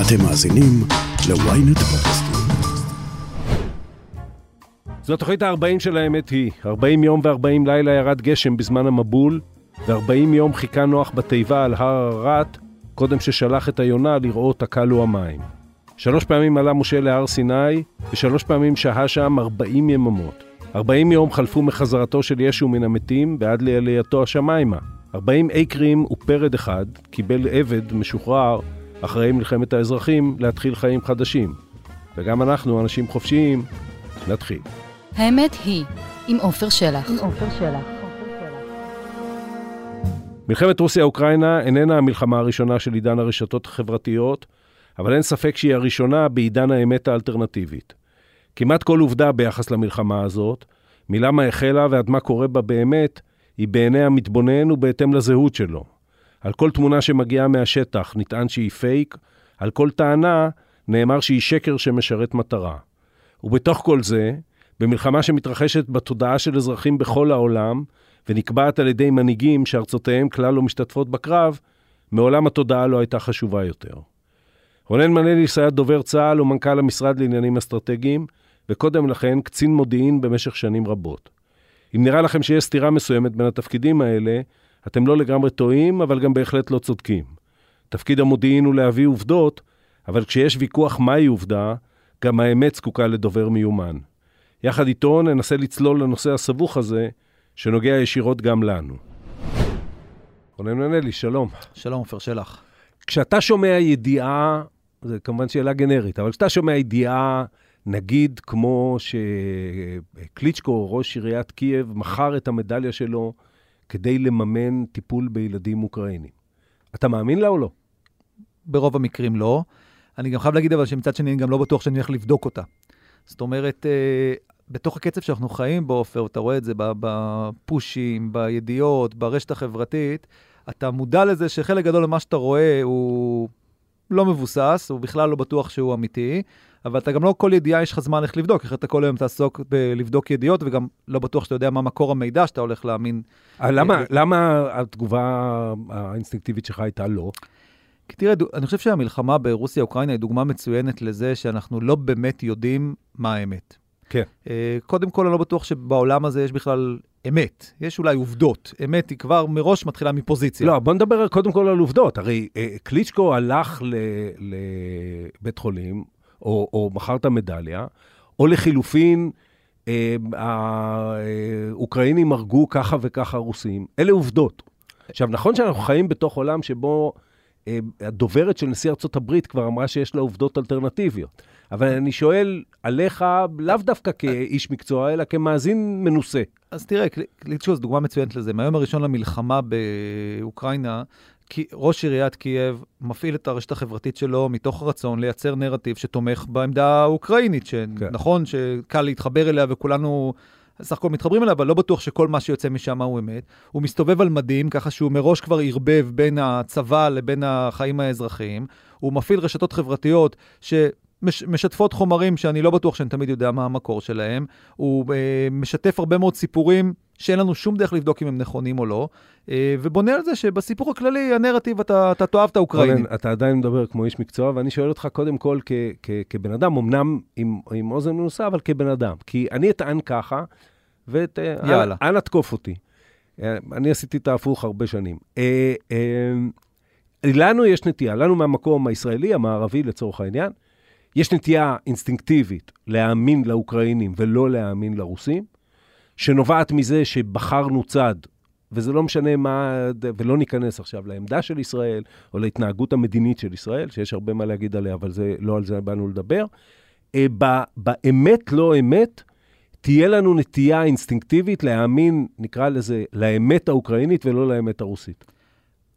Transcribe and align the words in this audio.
אתם 0.00 0.24
מאזינים 0.24 0.72
ל-ynet 1.28 1.78
פודקאסטים. 1.78 2.56
זו 5.02 5.14
התוכנית 5.14 5.42
ה-40 5.42 5.78
של 5.78 5.96
האמת 5.96 6.28
היא. 6.28 6.50
40 6.66 7.04
יום 7.04 7.20
ו-40 7.24 7.66
לילה 7.66 7.92
ירד 7.92 8.22
גשם 8.22 8.56
בזמן 8.56 8.86
המבול, 8.86 9.40
ו-40 9.86 10.12
יום 10.12 10.52
חיכה 10.52 10.86
נוח 10.86 11.12
בתיבה 11.14 11.64
על 11.64 11.74
הר 11.74 12.10
הרט, 12.12 12.58
קודם 12.94 13.20
ששלח 13.20 13.68
את 13.68 13.80
היונה 13.80 14.18
לראות 14.18 14.62
הקלו 14.62 15.02
המים. 15.02 15.40
שלוש 15.96 16.24
פעמים 16.24 16.56
עלה 16.56 16.72
משה 16.72 17.00
להר 17.00 17.26
סיני, 17.26 17.82
ושלוש 18.12 18.42
פעמים 18.44 18.76
שהה 18.76 19.08
שם 19.08 19.38
40 19.38 19.90
יממות. 19.90 20.44
40 20.74 21.12
יום 21.12 21.30
חלפו 21.30 21.62
מחזרתו 21.62 22.22
של 22.22 22.40
ישו 22.40 22.68
מן 22.68 22.82
המתים 22.82 23.36
ועד 23.40 23.62
לעלייתו 23.62 24.22
השמיימה. 24.22 24.78
40 25.14 25.50
אקרים 25.50 26.04
ופרד 26.10 26.54
אחד 26.54 26.86
קיבל 27.10 27.48
עבד 27.48 27.92
משוחרר 27.94 28.60
אחרי 29.06 29.32
מלחמת 29.32 29.72
האזרחים 29.72 30.36
להתחיל 30.40 30.74
חיים 30.74 31.00
חדשים. 31.00 31.54
וגם 32.16 32.42
אנחנו, 32.42 32.80
אנשים 32.80 33.08
חופשיים, 33.08 33.62
נתחיל. 34.28 34.60
האמת 35.16 35.56
היא, 35.64 35.84
עם 36.28 36.36
עופר 36.36 36.68
שלח. 36.68 37.10
עם 37.10 37.16
עופר 37.18 37.46
שלח. 37.58 37.84
מלחמת 40.48 40.80
רוסיה-אוקראינה 40.80 41.60
איננה 41.60 41.98
המלחמה 41.98 42.38
הראשונה 42.38 42.78
של 42.78 42.94
עידן 42.94 43.18
הרשתות 43.18 43.66
החברתיות, 43.66 44.46
אבל 44.98 45.12
אין 45.12 45.22
ספק 45.22 45.56
שהיא 45.56 45.74
הראשונה 45.74 46.28
בעידן 46.28 46.70
האמת 46.70 47.08
האלטרנטיבית. 47.08 47.94
כמעט 48.56 48.82
כל 48.82 49.00
עובדה 49.00 49.32
ביחס 49.32 49.70
למלחמה 49.70 50.22
הזאת, 50.22 50.64
מלמה 51.08 51.46
החלה 51.46 51.86
ועד 51.90 52.10
מה 52.10 52.20
קורה 52.20 52.46
בה 52.48 52.60
באמת, 52.60 53.20
היא 53.58 53.68
בעיני 53.68 54.04
המתבונן 54.04 54.70
ובהתאם 54.70 55.14
לזהות 55.14 55.54
שלו. 55.54 55.95
על 56.46 56.52
כל 56.52 56.70
תמונה 56.70 57.00
שמגיעה 57.00 57.48
מהשטח 57.48 58.12
נטען 58.16 58.48
שהיא 58.48 58.70
פייק, 58.70 59.16
על 59.58 59.70
כל 59.70 59.90
טענה 59.90 60.48
נאמר 60.88 61.20
שהיא 61.20 61.40
שקר 61.40 61.76
שמשרת 61.76 62.34
מטרה. 62.34 62.76
ובתוך 63.44 63.78
כל 63.78 64.02
זה, 64.02 64.32
במלחמה 64.80 65.22
שמתרחשת 65.22 65.88
בתודעה 65.88 66.38
של 66.38 66.56
אזרחים 66.56 66.98
בכל 66.98 67.32
העולם, 67.32 67.84
ונקבעת 68.28 68.78
על 68.78 68.88
ידי 68.88 69.10
מנהיגים 69.10 69.66
שארצותיהם 69.66 70.28
כלל 70.28 70.54
לא 70.54 70.62
משתתפות 70.62 71.10
בקרב, 71.10 71.58
מעולם 72.12 72.46
התודעה 72.46 72.86
לא 72.86 72.98
הייתה 72.98 73.18
חשובה 73.18 73.64
יותר. 73.64 73.94
רונן 74.88 75.12
מנליס 75.12 75.58
היה 75.58 75.70
דובר 75.70 76.02
צה"ל 76.02 76.40
ומנכ"ל 76.40 76.78
המשרד 76.78 77.20
לעניינים 77.20 77.56
אסטרטגיים, 77.56 78.26
וקודם 78.68 79.08
לכן 79.08 79.40
קצין 79.40 79.74
מודיעין 79.74 80.20
במשך 80.20 80.56
שנים 80.56 80.86
רבות. 80.86 81.30
אם 81.96 82.04
נראה 82.04 82.22
לכם 82.22 82.42
שיש 82.42 82.64
סתירה 82.64 82.90
מסוימת 82.90 83.36
בין 83.36 83.46
התפקידים 83.46 84.00
האלה, 84.00 84.40
אתם 84.86 85.06
לא 85.06 85.16
לגמרי 85.16 85.50
טועים, 85.50 86.00
אבל 86.00 86.20
גם 86.20 86.34
בהחלט 86.34 86.70
לא 86.70 86.78
צודקים. 86.78 87.24
תפקיד 87.88 88.20
המודיעין 88.20 88.64
הוא 88.64 88.74
להביא 88.74 89.06
עובדות, 89.06 89.60
אבל 90.08 90.24
כשיש 90.24 90.56
ויכוח 90.60 91.00
מהי 91.00 91.26
עובדה, 91.26 91.74
גם 92.24 92.40
האמת 92.40 92.74
זקוקה 92.74 93.06
לדובר 93.06 93.48
מיומן. 93.48 93.98
יחד 94.62 94.86
איתו 94.86 95.22
ננסה 95.22 95.56
לצלול 95.56 96.02
לנושא 96.02 96.30
הסבוך 96.30 96.76
הזה, 96.76 97.08
שנוגע 97.54 97.90
ישירות 97.90 98.42
גם 98.42 98.62
לנו. 98.62 98.96
רונן 100.58 100.72
מנלי, 100.72 101.12
שלום. 101.12 101.48
שלום, 101.74 101.98
עופר 101.98 102.18
שלח. 102.18 102.62
כשאתה 103.06 103.40
שומע 103.40 103.68
ידיעה, 103.68 104.62
זו 105.02 105.14
כמובן 105.24 105.48
שאלה 105.48 105.72
גנרית, 105.72 106.18
אבל 106.18 106.30
כשאתה 106.30 106.48
שומע 106.48 106.76
ידיעה, 106.76 107.44
נגיד 107.86 108.40
כמו 108.40 108.96
שקליצ'קו, 108.98 110.92
ראש 110.92 111.16
עיריית 111.16 111.50
קייב, 111.50 111.92
מכר 111.94 112.36
את 112.36 112.48
המדליה 112.48 112.92
שלו 112.92 113.32
כדי 113.88 114.18
לממן 114.18 114.84
טיפול 114.86 115.28
בילדים 115.28 115.82
אוקראינים. 115.82 116.30
אתה 116.94 117.08
מאמין 117.08 117.38
לה 117.38 117.48
או 117.48 117.58
לא? 117.58 117.70
ברוב 118.66 118.96
המקרים 118.96 119.36
לא. 119.36 119.62
אני 120.18 120.30
גם 120.30 120.40
חייב 120.40 120.54
להגיד 120.54 120.72
אבל 120.72 120.86
שמצד 120.86 121.16
שני 121.16 121.30
אני 121.30 121.38
גם 121.38 121.50
לא 121.50 121.58
בטוח 121.58 121.82
שאני 121.82 121.98
הולך 121.98 122.10
לבדוק 122.10 122.44
אותה. 122.44 122.62
זאת 123.26 123.40
אומרת, 123.40 123.86
אה, 123.86 124.34
בתוך 124.68 124.96
הקצב 124.96 125.20
שאנחנו 125.20 125.48
חיים 125.48 125.86
בו, 125.86 125.94
עופר, 125.94 126.26
אתה 126.26 126.40
רואה 126.40 126.56
את 126.56 126.64
זה 126.64 126.72
בפושים, 126.76 128.32
בידיעות, 128.32 129.14
ברשת 129.14 129.50
החברתית, 129.50 130.26
אתה 130.70 130.90
מודע 130.90 131.24
לזה 131.24 131.48
שחלק 131.48 131.84
גדול 131.84 132.06
ממה 132.06 132.20
שאתה 132.20 132.36
רואה 132.36 132.82
הוא 132.82 133.48
לא 134.10 134.24
מבוסס, 134.24 134.86
הוא 134.90 135.00
בכלל 135.00 135.30
לא 135.30 135.36
בטוח 135.36 135.70
שהוא 135.70 135.94
אמיתי, 135.94 136.42
אבל 136.86 136.98
אתה 136.98 137.12
גם 137.12 137.24
לא 137.24 137.34
כל 137.38 137.50
ידיעה 137.54 137.82
יש 137.82 137.92
לך 137.92 138.00
זמן 138.00 138.22
איך 138.22 138.36
לבדוק, 138.36 138.64
אחרת 138.64 138.78
אתה 138.78 138.86
כל 138.86 139.04
היום 139.04 139.16
תעסוק 139.16 139.60
בלבדוק 139.68 140.30
ידיעות, 140.30 140.62
וגם 140.62 140.86
לא 141.08 141.18
בטוח 141.18 141.44
שאתה 141.44 141.54
יודע 141.54 141.70
מה 141.70 141.82
מקור 141.82 142.10
המידע 142.10 142.46
שאתה 142.46 142.60
הולך 142.60 142.84
להאמין. 142.84 143.22
אה, 143.60 143.70
למה, 143.70 144.02
למה 144.10 144.68
התגובה 144.72 145.74
האינסטינקטיבית 145.88 146.64
שלך 146.64 146.80
הייתה 146.80 147.06
לא? 147.06 147.30
כי 148.08 148.16
תראה, 148.16 148.34
אני 148.54 148.66
חושב 148.66 148.78
שהמלחמה 148.78 149.38
ברוסיה-אוקראינה 149.38 150.12
היא 150.12 150.20
דוגמה 150.20 150.44
מצוינת 150.44 151.02
לזה 151.02 151.34
שאנחנו 151.34 151.80
לא 151.80 151.94
באמת 151.94 152.42
יודעים 152.42 152.94
מה 153.14 153.34
האמת. 153.34 153.76
כן. 154.10 154.22
אה, 154.50 154.78
קודם 154.86 155.10
כל, 155.10 155.26
אני 155.26 155.32
לא 155.32 155.38
בטוח 155.38 155.64
שבעולם 155.64 156.24
הזה 156.24 156.44
יש 156.44 156.52
בכלל 156.52 156.98
אמת. 157.28 157.70
יש 157.80 157.98
אולי 157.98 158.16
עובדות. 158.16 158.74
אמת 158.84 159.10
היא 159.10 159.18
כבר 159.18 159.46
מראש 159.46 159.86
מתחילה 159.86 160.12
מפוזיציה. 160.12 160.66
לא, 160.66 160.78
בוא 160.78 160.94
נדבר 160.94 161.28
קודם 161.28 161.52
כל 161.52 161.68
על 161.68 161.78
עובדות. 161.78 162.18
הרי 162.18 162.48
אה, 162.56 162.76
קליצ'קו 162.82 163.34
הלך 163.34 163.82
לבית 164.38 165.58
חולים, 165.58 166.04
או, 166.42 166.68
או 166.72 166.90
מכר 166.94 167.16
את 167.16 167.24
המדליה, 167.24 167.86
או 168.38 168.46
לחילופין, 168.46 169.30
אה, 169.88 170.16
האוקראינים 170.32 172.32
הרגו 172.32 172.68
ככה 172.68 172.96
וככה 173.00 173.38
רוסים. 173.38 173.86
אלה 173.98 174.12
עובדות. 174.12 174.62
עכשיו, 175.08 175.28
נכון 175.30 175.54
שאנחנו 175.54 175.82
חיים 175.82 176.08
בתוך 176.08 176.36
עולם 176.36 176.62
שבו 176.62 177.12
אה, 177.68 177.78
הדוברת 178.00 178.58
של 178.58 178.66
נשיא 178.66 178.92
הברית 179.14 179.46
כבר 179.46 179.66
אמרה 179.66 179.88
שיש 179.88 180.14
לה 180.14 180.20
עובדות 180.20 180.58
אלטרנטיביות. 180.58 181.42
אבל 181.72 181.86
אני 181.86 182.12
שואל 182.12 182.62
עליך, 182.82 183.24
לאו 183.58 183.76
דווקא 183.76 184.10
כאיש 184.18 184.70
מקצוע, 184.70 185.12
אלא 185.12 185.24
כמאזין 185.24 186.04
מנוסה. 186.04 186.42
אז 186.70 186.86
תראה, 186.86 187.06
קליצ'קו 187.38 187.74
זו 187.74 187.80
דוגמה 187.80 188.00
מצוינת 188.00 188.36
לזה. 188.36 188.52
מהיום 188.52 188.74
הראשון 188.74 189.02
למלחמה 189.02 189.60
באוקראינה, 190.40 191.02
ראש 191.72 192.04
עיריית 192.04 192.36
קייב 192.36 192.84
מפעיל 193.00 193.34
את 193.34 193.48
הרשת 193.48 193.72
החברתית 193.72 194.16
שלו 194.16 194.48
מתוך 194.48 194.82
רצון 194.82 195.20
לייצר 195.20 195.54
נרטיב 195.54 195.96
שתומך 195.96 196.44
בעמדה 196.48 196.86
האוקראינית, 196.86 197.66
שנכון 197.66 198.44
כן. 198.44 198.46
שקל 198.46 199.02
להתחבר 199.02 199.50
אליה 199.50 199.66
וכולנו 199.68 200.34
סך 200.82 200.96
הכל 200.96 201.10
מתחברים 201.10 201.42
אליה, 201.42 201.52
אבל 201.52 201.66
לא 201.66 201.74
בטוח 201.74 202.00
שכל 202.00 202.28
מה 202.28 202.40
שיוצא 202.40 202.68
משם 202.68 203.02
הוא 203.02 203.18
אמת. 203.18 203.46
הוא 203.72 203.82
מסתובב 203.82 204.20
על 204.20 204.28
מדים, 204.28 204.70
ככה 204.70 204.90
שהוא 204.90 205.12
מראש 205.12 205.40
כבר 205.40 205.58
ערבב 205.58 206.10
בין 206.14 206.38
הצבא 206.38 207.08
לבין 207.08 207.42
החיים 207.46 208.00
האזרחיים. 208.00 208.66
הוא 208.98 209.12
מפעיל 209.12 209.40
רשתות 209.40 209.72
חברתיות 209.72 210.36
ש... 210.60 210.74
משתפות 211.46 211.92
חומרים 211.92 212.36
שאני 212.36 212.62
לא 212.62 212.70
בטוח 212.70 212.94
שאני 212.94 213.08
תמיד 213.08 213.28
יודע 213.28 213.50
מה 213.50 213.64
המקור 213.64 214.00
שלהם. 214.00 214.46
הוא 214.76 215.14
אה, 215.14 215.48
משתף 215.50 215.98
הרבה 215.98 216.18
מאוד 216.18 216.34
סיפורים 216.34 216.94
שאין 217.18 217.38
לנו 217.38 217.54
שום 217.54 217.76
דרך 217.76 217.92
לבדוק 217.92 218.22
אם 218.22 218.28
הם 218.28 218.38
נכונים 218.38 218.78
או 218.78 218.86
לא, 218.86 219.08
אה, 219.50 219.74
ובונה 219.82 220.14
על 220.14 220.22
זה 220.24 220.36
שבסיפור 220.36 220.90
הכללי, 220.90 221.34
הנרטיב, 221.34 221.80
אתה, 221.80 222.12
אתה 222.12 222.26
תאהב 222.26 222.50
את 222.50 222.56
האוקראינים. 222.56 223.06
אתה 223.14 223.30
עדיין 223.30 223.58
מדבר 223.58 223.86
כמו 223.86 224.04
איש 224.04 224.18
מקצוע, 224.18 224.52
ואני 224.54 224.70
שואל 224.70 224.88
אותך 224.88 225.08
קודם 225.12 225.38
כל 225.38 225.58
כ, 225.66 225.72
כ, 226.02 226.10
כבן 226.30 226.52
אדם, 226.52 226.76
אמנם 226.76 227.20
עם, 227.36 227.60
עם 227.72 227.90
אוזן 227.90 228.12
מנוסה, 228.12 228.46
אבל 228.46 228.60
כבן 228.60 228.88
אדם. 228.88 229.16
כי 229.26 229.46
אני 229.52 229.70
אטען 229.70 230.00
ככה, 230.00 230.44
ואנא 231.08 232.20
תקוף 232.20 232.52
אותי. 232.52 232.74
אה, 233.42 233.56
אני 233.72 233.90
עשיתי 233.90 234.16
את 234.16 234.28
ההפוך 234.28 234.64
הרבה 234.64 234.86
שנים. 234.86 235.16
אה, 235.38 235.74
לנו 237.24 237.64
יש 237.64 237.84
נטייה, 237.84 238.14
לנו 238.14 238.34
מהמקום 238.34 238.86
הישראלי, 238.86 239.34
המערבי 239.34 239.82
לצורך 239.82 240.20
העניין, 240.20 240.52
יש 241.16 241.32
נטייה 241.32 241.76
אינסטינקטיבית 241.86 242.72
להאמין 242.86 243.44
לאוקראינים 243.44 244.12
ולא 244.16 244.50
להאמין 244.50 244.94
לרוסים, 244.94 245.44
שנובעת 246.16 246.72
מזה 246.72 247.04
שבחרנו 247.04 247.84
צד, 247.84 248.14
וזה 248.72 248.92
לא 248.92 249.02
משנה 249.02 249.36
מה, 249.36 249.88
ולא 250.18 250.38
ניכנס 250.38 250.80
עכשיו 250.80 251.06
לעמדה 251.06 251.42
של 251.42 251.58
ישראל 251.58 252.02
או 252.34 252.38
להתנהגות 252.38 252.92
המדינית 252.92 253.38
של 253.38 253.52
ישראל, 253.52 253.90
שיש 253.90 254.12
הרבה 254.12 254.34
מה 254.34 254.44
להגיד 254.44 254.76
עליה, 254.76 254.94
אבל 254.94 255.10
זה, 255.10 255.34
לא 255.38 255.56
על 255.56 255.64
זה 255.64 255.80
באנו 255.80 256.08
לדבר. 256.08 256.44
אה, 257.14 257.26
באמת, 257.76 258.52
לא 258.52 258.78
אמת, 258.78 259.22
תהיה 259.80 260.08
לנו 260.08 260.34
נטייה 260.34 260.82
אינסטינקטיבית 260.82 261.64
להאמין, 261.64 262.26
נקרא 262.38 262.68
לזה, 262.68 263.04
לאמת 263.12 263.68
האוקראינית 263.68 264.26
ולא 264.26 264.48
לאמת 264.48 264.80
הרוסית. 264.80 265.24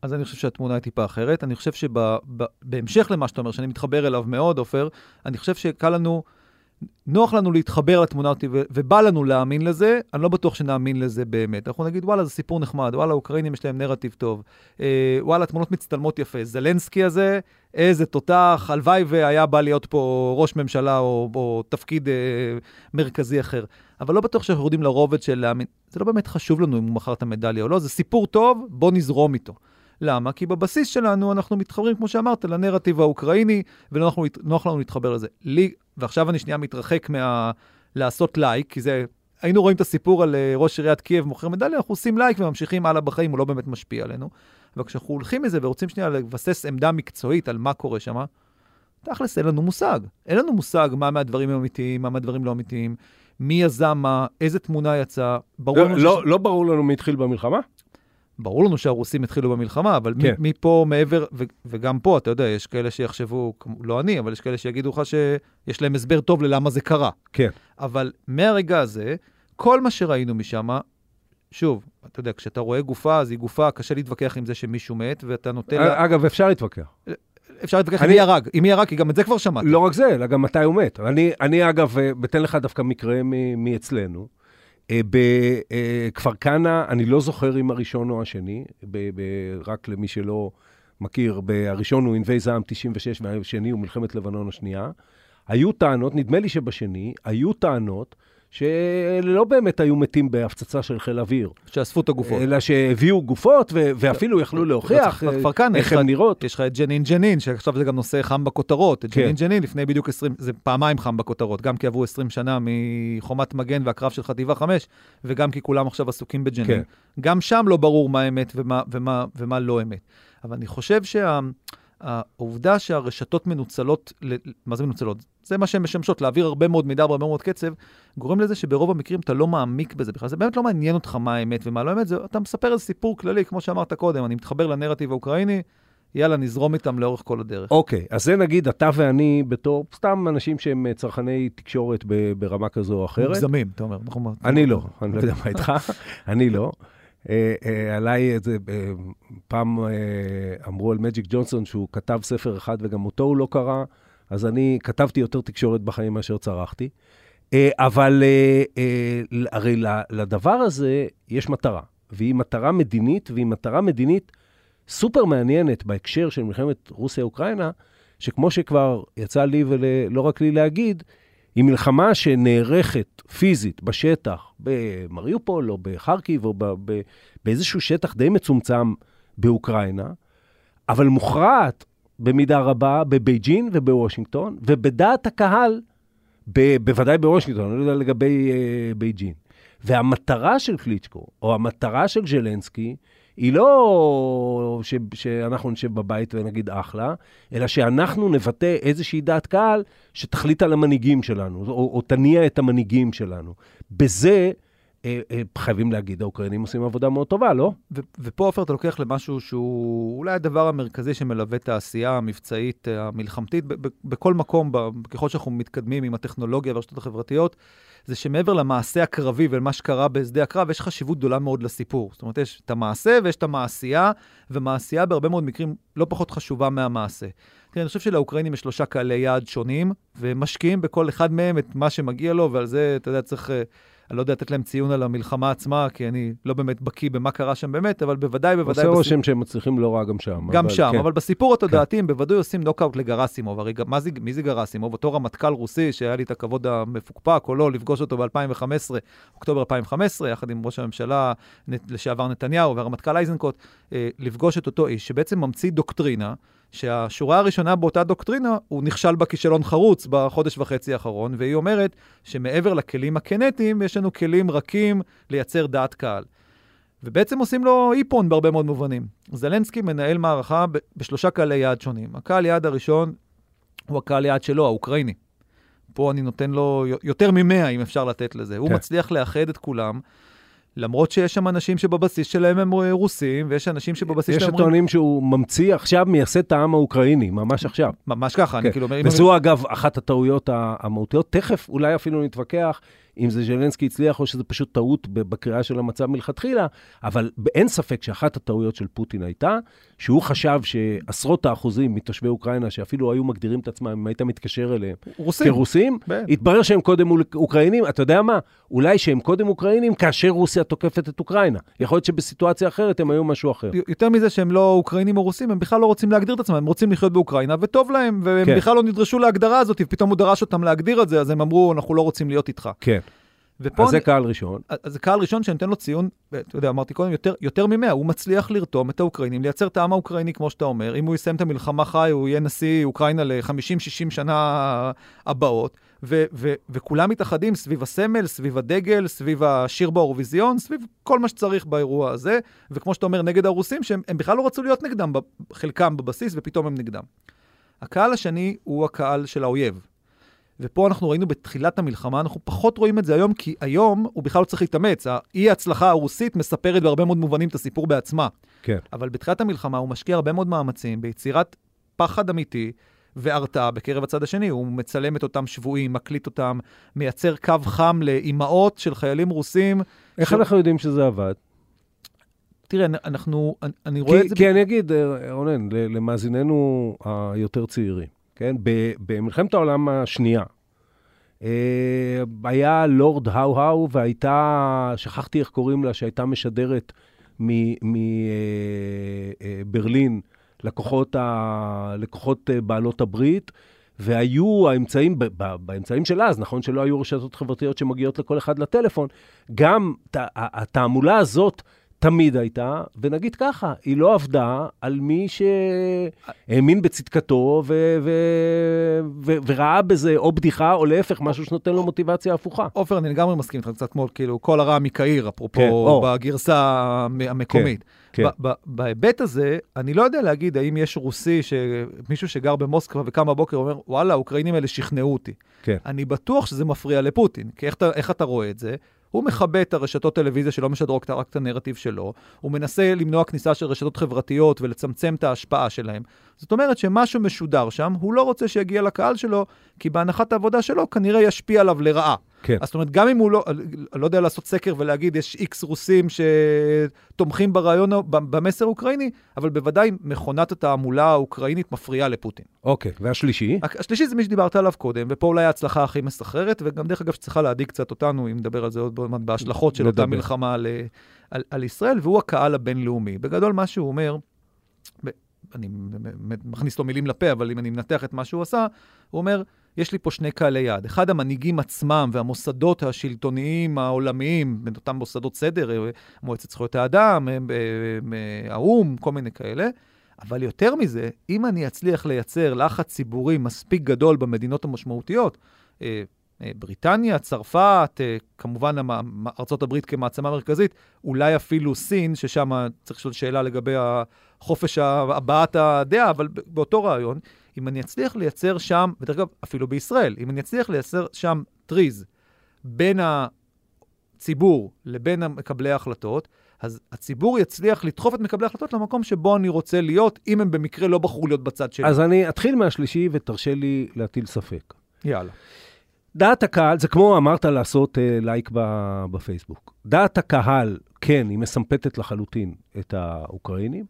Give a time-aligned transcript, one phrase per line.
[0.01, 1.43] אז אני חושב שהתמונה היא טיפה אחרת.
[1.43, 4.87] אני חושב שבהמשך למה שאתה אומר, שאני מתחבר אליו מאוד, עופר,
[5.25, 6.23] אני חושב שקל לנו,
[7.07, 11.67] נוח לנו להתחבר לתמונה אותי, ובא לנו להאמין לזה, אני לא בטוח שנאמין לזה באמת.
[11.67, 14.43] אנחנו נגיד, וואלה, זה סיפור נחמד, וואלה, אוקראינים יש להם נרטיב טוב.
[14.81, 16.43] אה, וואלה, תמונות מצטלמות יפה.
[16.43, 17.39] זלנסקי הזה,
[17.73, 22.13] איזה תותח, הלוואי והיה בא להיות פה ראש ממשלה או, או תפקיד אה,
[22.93, 23.65] מרכזי אחר.
[24.01, 25.67] אבל לא בטוח שאנחנו יורדים לרובד של להאמין.
[25.89, 28.67] זה לא באמת חשוב לנו אם הוא מכר את המדליה או לא, זה סיפור טוב,
[28.69, 29.53] בוא נזרום איתו.
[30.01, 30.31] למה?
[30.31, 35.27] כי בבסיס שלנו אנחנו מתחברים, כמו שאמרת, לנרטיב האוקראיני, ונוח נוח לנו להתחבר לזה.
[35.43, 37.51] לי, ועכשיו אני שנייה מתרחק מה...
[37.95, 39.05] לעשות לייק, כי זה...
[39.41, 42.85] היינו רואים את הסיפור על אה, ראש עיריית קייב מוכר מדליה, אנחנו עושים לייק וממשיכים
[42.85, 44.29] הלאה בחיים, הוא לא באמת משפיע עלינו.
[44.75, 48.23] אבל כשאנחנו הולכים מזה ורוצים שנייה לבסס עמדה מקצועית על מה קורה שם,
[49.03, 49.99] תכלס, אין לנו מושג.
[50.25, 52.95] אין לנו מושג מה מהדברים הם אמיתיים, מה מהדברים לא אמיתיים,
[53.39, 55.37] מי יזם מה, איזה תמונה יצאה.
[55.59, 57.59] ברור לא, לנו לא, לא ברור לנו מי התחיל במלחמה?
[58.39, 60.33] ברור לנו שהרוסים התחילו במלחמה, אבל כן.
[60.39, 64.57] מפה מעבר, ו- וגם פה, אתה יודע, יש כאלה שיחשבו, לא אני, אבל יש כאלה
[64.57, 67.09] שיגידו לך שיש להם הסבר טוב ללמה זה קרה.
[67.33, 67.49] כן.
[67.79, 69.15] אבל מהרגע הזה,
[69.55, 70.67] כל מה שראינו משם,
[71.51, 75.23] שוב, אתה יודע, כשאתה רואה גופה, אז היא גופה, קשה להתווכח עם זה שמישהו מת,
[75.27, 76.05] ואתה נותן לה...
[76.05, 76.87] אגב, אפשר להתווכח.
[77.63, 79.67] אפשר להתווכח עם אני- מי הרג, עם מי הרג, כי גם את זה כבר שמעתי.
[79.67, 80.99] לא רק זה, אלא גם מתי הוא מת.
[80.99, 83.21] אני, אני אגב, אה, אתן לך דווקא מקרה
[83.57, 84.27] מאצלנו.
[84.91, 88.65] אה, בכפר כנא, אני לא זוכר אם הראשון או השני,
[89.67, 90.51] רק למי שלא
[91.01, 94.91] מכיר, הראשון הוא ענבי זעם 96 והשני הוא מלחמת לבנון השנייה.
[95.47, 98.15] היו טענות, נדמה לי שבשני, היו טענות
[98.51, 102.41] שלא באמת היו מתים בהפצצה של חיל אוויר, שאספו את הגופות.
[102.41, 105.23] אלא שהביאו גופות ו- ואפילו יכלו להוכיח
[105.75, 106.43] איך הן נראות.
[106.43, 109.05] יש לך את ג'נין ג'נין, שעכשיו זה גם נושא חם בכותרות.
[109.05, 109.21] את כן.
[109.21, 113.53] ג'נין ג'נין לפני בדיוק 20, זה פעמיים חם בכותרות, גם כי עברו 20 שנה מחומת
[113.53, 114.87] מגן והקרב של חטיבה 5,
[115.23, 116.67] וגם כי כולם עכשיו עסוקים בג'נין.
[116.67, 116.81] כן.
[117.19, 119.99] גם שם לא ברור מה אמת ומה, ומה, ומה לא אמת.
[120.43, 121.03] אבל אני חושב
[122.03, 124.13] שהעובדה שהרשתות מנוצלות,
[124.65, 125.17] מה זה מנוצלות?
[125.43, 127.67] זה מה שהן משמשות, להעביר הרבה מאוד מידע בהרבה מאוד קצב,
[128.17, 130.29] גורם לזה שברוב המקרים אתה לא מעמיק בזה בכלל.
[130.29, 133.17] זה באמת לא מעניין אותך מה האמת ומה לא אמת, זה, אתה מספר איזה סיפור
[133.17, 135.61] כללי, כמו שאמרת קודם, אני מתחבר לנרטיב האוקראיני,
[136.15, 137.71] יאללה, נזרום איתם לאורך כל הדרך.
[137.71, 142.05] אוקיי, אז זה נגיד אתה ואני בתור סתם אנשים שהם אה, צרכני תקשורת
[142.37, 143.27] ברמה כזו או אחרת.
[143.27, 143.97] מוגזמים, אתה אומר.
[144.05, 145.71] אנחנו- אני לא, אני לא יודע מה איתך,
[146.27, 146.71] אני לא.
[147.29, 148.91] אה, אה, עליי איזה, אה,
[149.47, 149.79] פעם
[150.67, 153.83] אמרו על מג'יק ג'ונסון שהוא כתב ספר אחד וגם אותו הוא לא קרא,
[154.29, 156.89] אז אני כתבתי יותר תקשורת בחיים מאשר צרכתי.
[157.53, 158.23] אה, אבל
[159.51, 159.75] הרי
[160.09, 161.81] לדבר הזה יש מטרה,
[162.11, 164.31] והיא מטרה מדינית, והיא מטרה מדינית
[164.87, 167.71] סופר מעניינת בהקשר של מלחמת רוסיה-אוקראינה,
[168.19, 171.03] שכמו שכבר יצא לי ולא רק לי להגיד,
[171.55, 177.01] היא מלחמה שנערכת פיזית בשטח, במריופול או בחרקיב או ב-
[177.45, 178.93] באיזשהו שטח די מצומצם
[179.37, 180.11] באוקראינה,
[180.89, 181.85] אבל מוכרעת
[182.19, 185.81] במידה רבה בבייג'ין ובוושינגטון, ובדעת הקהל,
[186.47, 189.33] ב- בוודאי בוושינגטון, אני לא יודע לגבי אה, בייג'ין.
[189.83, 192.95] והמטרה של קליצ'קו, או המטרה של זלנסקי,
[193.39, 197.13] היא לא ש, שאנחנו נשב בבית ונגיד אחלה,
[197.53, 199.83] אלא שאנחנו נבטא איזושהי דעת קהל
[200.13, 203.53] שתחליט על המנהיגים שלנו, או, או תניע את המנהיגים שלנו.
[203.91, 204.51] בזה,
[205.05, 207.71] אה, אה, חייבים להגיד, האוקראינים עושים עבודה מאוד טובה, לא?
[207.91, 213.07] ו- ופה, עופר, אתה לוקח למשהו שהוא אולי הדבר המרכזי שמלווה את העשייה המבצעית, אה,
[213.07, 217.55] המלחמתית, ב- ב- בכל מקום, ב- ככל שאנחנו מתקדמים עם הטכנולוגיה והרשתות החברתיות,
[218.09, 222.09] זה שמעבר למעשה הקרבי ולמה שקרה בשדה הקרב, יש חשיבות גדולה מאוד לסיפור.
[222.13, 224.11] זאת אומרת, יש את המעשה ויש את המעשייה,
[224.51, 227.27] ומעשייה בהרבה מאוד מקרים לא פחות חשובה מהמעשה.
[227.71, 231.89] תראה, אני חושב שלאוקראינים יש שלושה קהלי יעד שונים, ומשקיעים בכל אחד מהם את מה
[231.89, 233.49] שמגיע לו, ועל זה, אתה יודע, צריך...
[233.49, 233.63] אה,
[234.09, 237.31] אני לא יודע לתת להם ציון על המלחמה עצמה, כי אני לא באמת בקיא במה
[237.31, 238.85] קרה שם באמת, אבל בוודאי, בוודאי...
[238.85, 240.47] עושה רושם שהם מצליחים לא רע גם שם.
[240.51, 240.99] גם אבל שם, כן.
[240.99, 243.59] אבל בסיפור התודעתי הם בוודאי עושים נוקאוט לגרסימוב.
[243.59, 244.93] הרי מה זה, מי זה גרסימוב?
[244.93, 248.95] אותו רמטכ"ל רוסי שהיה לי את הכבוד המפוקפק או לא לפגוש אותו ב-2015,
[249.35, 251.33] אוקטובר 2015, יחד עם ראש הממשלה
[251.67, 253.57] לשעבר נתניהו והרמטכ"ל איזנקוט,
[253.93, 256.33] אה, לפגוש את אותו איש שבעצם ממציא דוקטרינה,
[256.71, 262.73] שהשורה הראשונה באותה דוקטרינה, הוא נכשל בה כישלון חרוץ בחודש וחצי האחרון, והיא אומרת שמעבר
[262.73, 266.23] לכלים הקנטיים, יש לנו כלים רכים לייצר דעת קהל.
[267.03, 269.07] ובעצם עושים לו איפון בהרבה מאוד מובנים.
[269.31, 272.15] זלנסקי מנהל מערכה ב- בשלושה קהלי יעד שונים.
[272.15, 273.13] הקהל יעד הראשון
[273.89, 275.13] הוא הקהל יעד שלו, האוקראיני.
[275.93, 278.57] פה אני נותן לו יותר ממאה, אם אפשר לתת לזה.
[278.57, 278.75] הוא כן.
[278.75, 279.99] מצליח לאחד את כולם,
[280.77, 284.65] למרות שיש שם אנשים שבבסיס שלהם הם אה, רוסים, ויש אנשים שבבסיס יש שלהם אומרים...
[284.65, 287.93] שטוענים שהוא ממציא עכשיו, מייסד את העם האוקראיני, ממש עכשיו.
[288.07, 288.71] ממש ככה, אני כן.
[288.71, 289.01] כאילו אומר...
[289.05, 291.31] וזו אגב אחת הטעויות המהותיות.
[291.31, 292.81] תכף אולי אפילו נתווכח
[293.19, 296.67] אם זה ז'לנסקי הצליח או שזה פשוט טעות בקריאה של המצב מלכתחילה,
[297.03, 299.57] אבל אין ספק שאחת הטעויות של פוטין הייתה
[299.97, 304.95] שהוא חשב שעשרות האחוזים מתושבי אוקראינה, שאפילו היו מגדירים את עצמם, אם היית מתקשר אליהם
[305.17, 305.47] רוסים.
[305.47, 306.25] כרוסים, כן.
[306.29, 307.85] התברר שהם קודם אוקראינים.
[307.85, 308.39] אתה יודע מה?
[308.71, 311.59] אולי שהם קודם אוקראינים כאשר רוסיה תוקפת את אוקראינה.
[311.79, 313.71] יכול להיות שבסיטואציה אחרת הם היו משהו אחר.
[313.87, 316.65] יותר מזה שהם לא אוקראינים או רוסים, הם בכלל לא רוצים להגדיר את עצמם, הם
[316.65, 318.57] רוצים לחיות באוקראינה, וטוב להם, והם כן.
[318.57, 321.73] בכלל לא נדרשו להגדרה הזאת, ופתאום הוא דרש אותם להגדיר את זה, אז הם אמרו,
[321.73, 322.69] אנחנו לא רוצים להיות איתך.
[322.81, 322.99] כן.
[323.61, 324.61] ופה אז זה קהל ראשון.
[324.69, 327.91] אז זה קהל ראשון שאני נותן לו ציון, אתה יודע, אמרתי קודם, יותר, יותר מ-100,
[327.91, 330.95] הוא מצליח לרתום את האוקראינים, לייצר את העם האוקראיני, כמו שאתה אומר.
[330.95, 334.91] אם הוא יסיים את המלחמה חי, הוא יהיה נשיא אוקראינה ל-50-60 שנה
[335.27, 341.27] הבאות, ו- ו- וכולם מתאחדים סביב הסמל, סביב הדגל, סביב השיר באירוויזיון, סביב כל מה
[341.27, 342.39] שצריך באירוע הזה,
[342.71, 345.13] וכמו שאתה אומר, נגד הרוסים, שהם הם בכלל לא רצו להיות נגדם,
[345.53, 347.03] חלקם בבסיס, ופתאום הם נגדם.
[347.81, 349.81] הקהל השני הוא הקהל של האויב.
[350.59, 354.39] ופה אנחנו ראינו בתחילת המלחמה, אנחנו פחות רואים את זה היום, כי היום הוא בכלל
[354.39, 355.07] לא צריך להתאמץ.
[355.07, 358.27] האי ההצלחה הרוסית מספרת בהרבה מאוד מובנים את הסיפור בעצמה.
[358.63, 358.77] כן.
[358.93, 361.55] אבל בתחילת המלחמה הוא משקיע הרבה מאוד מאמצים ביצירת
[361.95, 362.71] פחד אמיתי
[363.15, 364.47] והרתעה בקרב הצד השני.
[364.47, 366.59] הוא מצלם את אותם שבויים, מקליט אותם,
[366.95, 369.81] מייצר קו חם לאימהות של חיילים רוסים.
[370.17, 371.33] איך ש- אנחנו יודעים שזה עבד?
[372.67, 374.35] תראה, אנחנו, אני, אני רואה כי, את זה...
[374.35, 378.07] כי אני אגיד, אה, רונן, למאזיננו היותר צעירים,
[378.39, 378.55] כן?
[378.99, 380.43] במלחמת העולם השנייה,
[381.43, 386.93] אה, היה לורד האו-האו והייתה, שכחתי איך קוראים לה, שהייתה משדרת
[389.61, 390.21] מברלין
[390.63, 393.51] לקוחות, ה- לקוחות אה, בעלות הברית,
[393.99, 395.15] והיו האמצעים,
[395.59, 399.07] באמצעים של אז, נכון שלא היו רשתות חברתיות שמגיעות לכל אחד לטלפון,
[399.55, 401.61] גם ה- התעמולה הזאת
[401.99, 405.27] תמיד הייתה, ונגיד ככה, היא לא עבדה על מי
[406.47, 412.33] שהאמין בצדקתו ו- ו- ו- וראה בזה או בדיחה, או להפך, משהו שנותן לו מוטיבציה
[412.33, 412.67] הפוכה.
[412.73, 416.01] עופר, אני לגמרי מסכים איתך, קצת כמו, כאילו, כל הרע מקהיר, אפרופו, כן, או.
[416.05, 416.55] בגרסה
[417.05, 417.83] המ- המקומית.
[418.13, 418.23] כן.
[418.41, 421.53] ב- בהיבט הזה, אני לא יודע להגיד האם יש רוסי, ש-
[422.09, 425.33] מישהו שגר במוסקבה וקם בבוקר ואומר, וואלה, האוקראינים האלה שכנעו אותי.
[425.63, 425.77] כן.
[425.85, 428.75] אני בטוח שזה מפריע לפוטין, כי איך אתה, איך אתה רואה את זה?
[429.11, 433.53] הוא מכבה את הרשתות טלוויזיה שלא משדרות רק את הנרטיב שלו, הוא מנסה למנוע כניסה
[433.53, 436.03] של רשתות חברתיות ולצמצם את ההשפעה שלהם.
[436.37, 439.45] זאת אומרת שמשהו משודר שם, הוא לא רוצה שיגיע לקהל שלו,
[439.79, 442.15] כי בהנחת העבודה שלו כנראה ישפיע עליו לרעה.
[442.43, 442.57] כן.
[442.61, 443.43] אז זאת אומרת, גם אם הוא לא,
[443.95, 450.51] לא יודע לעשות סקר ולהגיד, יש איקס רוסים שתומכים ברעיון, במסר האוקראיני, אבל בוודאי מכונת
[450.51, 452.45] התעמולה האוקראינית מפריעה לפוטין.
[452.63, 453.59] אוקיי, והשלישי?
[453.63, 457.41] השלישי זה מי שדיברת עליו קודם, ופה אולי ההצלחה הכי מסחררת, וגם דרך אגב שצריכה
[457.41, 460.05] להדאיג קצת אותנו, אם נדבר על זה עוד מעט, בהשלכות של אותה.
[460.05, 460.67] מלחמה על,
[461.31, 463.17] על, על ישראל, והוא הקהל הבינלאומי.
[463.17, 464.17] בגדול מה שהוא אומר,
[465.55, 465.69] אני
[466.45, 468.67] מכניס לו מילים לפה, אבל אם אני מנתח את מה שהוא עשה,
[469.09, 469.43] הוא אומר,
[469.77, 470.85] יש לי פה שני קהלי יעד.
[470.85, 475.89] אחד, המנהיגים עצמם והמוסדות השלטוניים העולמיים, בין אותם מוסדות סדר, אה,
[476.23, 479.67] מועצת זכויות האדם, אה, אה, האו"ם, כל מיני כאלה.
[480.21, 485.37] אבל יותר מזה, אם אני אצליח לייצר לחץ ציבורי מספיק גדול במדינות המשמעותיות,
[486.55, 488.01] בריטניה, צרפת,
[488.37, 488.75] כמובן
[489.39, 493.73] ארה"ב כמעצמה מרכזית, אולי אפילו סין, ששם צריך לשאול שאלה לגבי
[494.39, 497.19] חופש הבעת הדעה, אבל באותו רעיון,
[497.57, 502.05] אם אני אצליח לייצר שם, ודרך אגב, אפילו בישראל, אם אני אצליח לייצר שם טריז
[502.63, 506.27] בין הציבור לבין מקבלי ההחלטות,
[506.61, 510.87] אז הציבור יצליח לדחוף את מקבלי ההחלטות למקום שבו אני רוצה להיות, אם הם במקרה
[510.87, 511.85] לא בחרו להיות בצד שלי.
[511.85, 514.73] אז אני אתחיל מהשלישי ותרשה לי להטיל ספק.
[515.05, 515.31] יאללה.
[516.15, 519.73] דעת הקהל, זה כמו אמרת לעשות אה, לייק ב- בפייסבוק.
[519.85, 523.85] דעת הקהל, כן, היא מסמפתת לחלוטין את האוקראינים.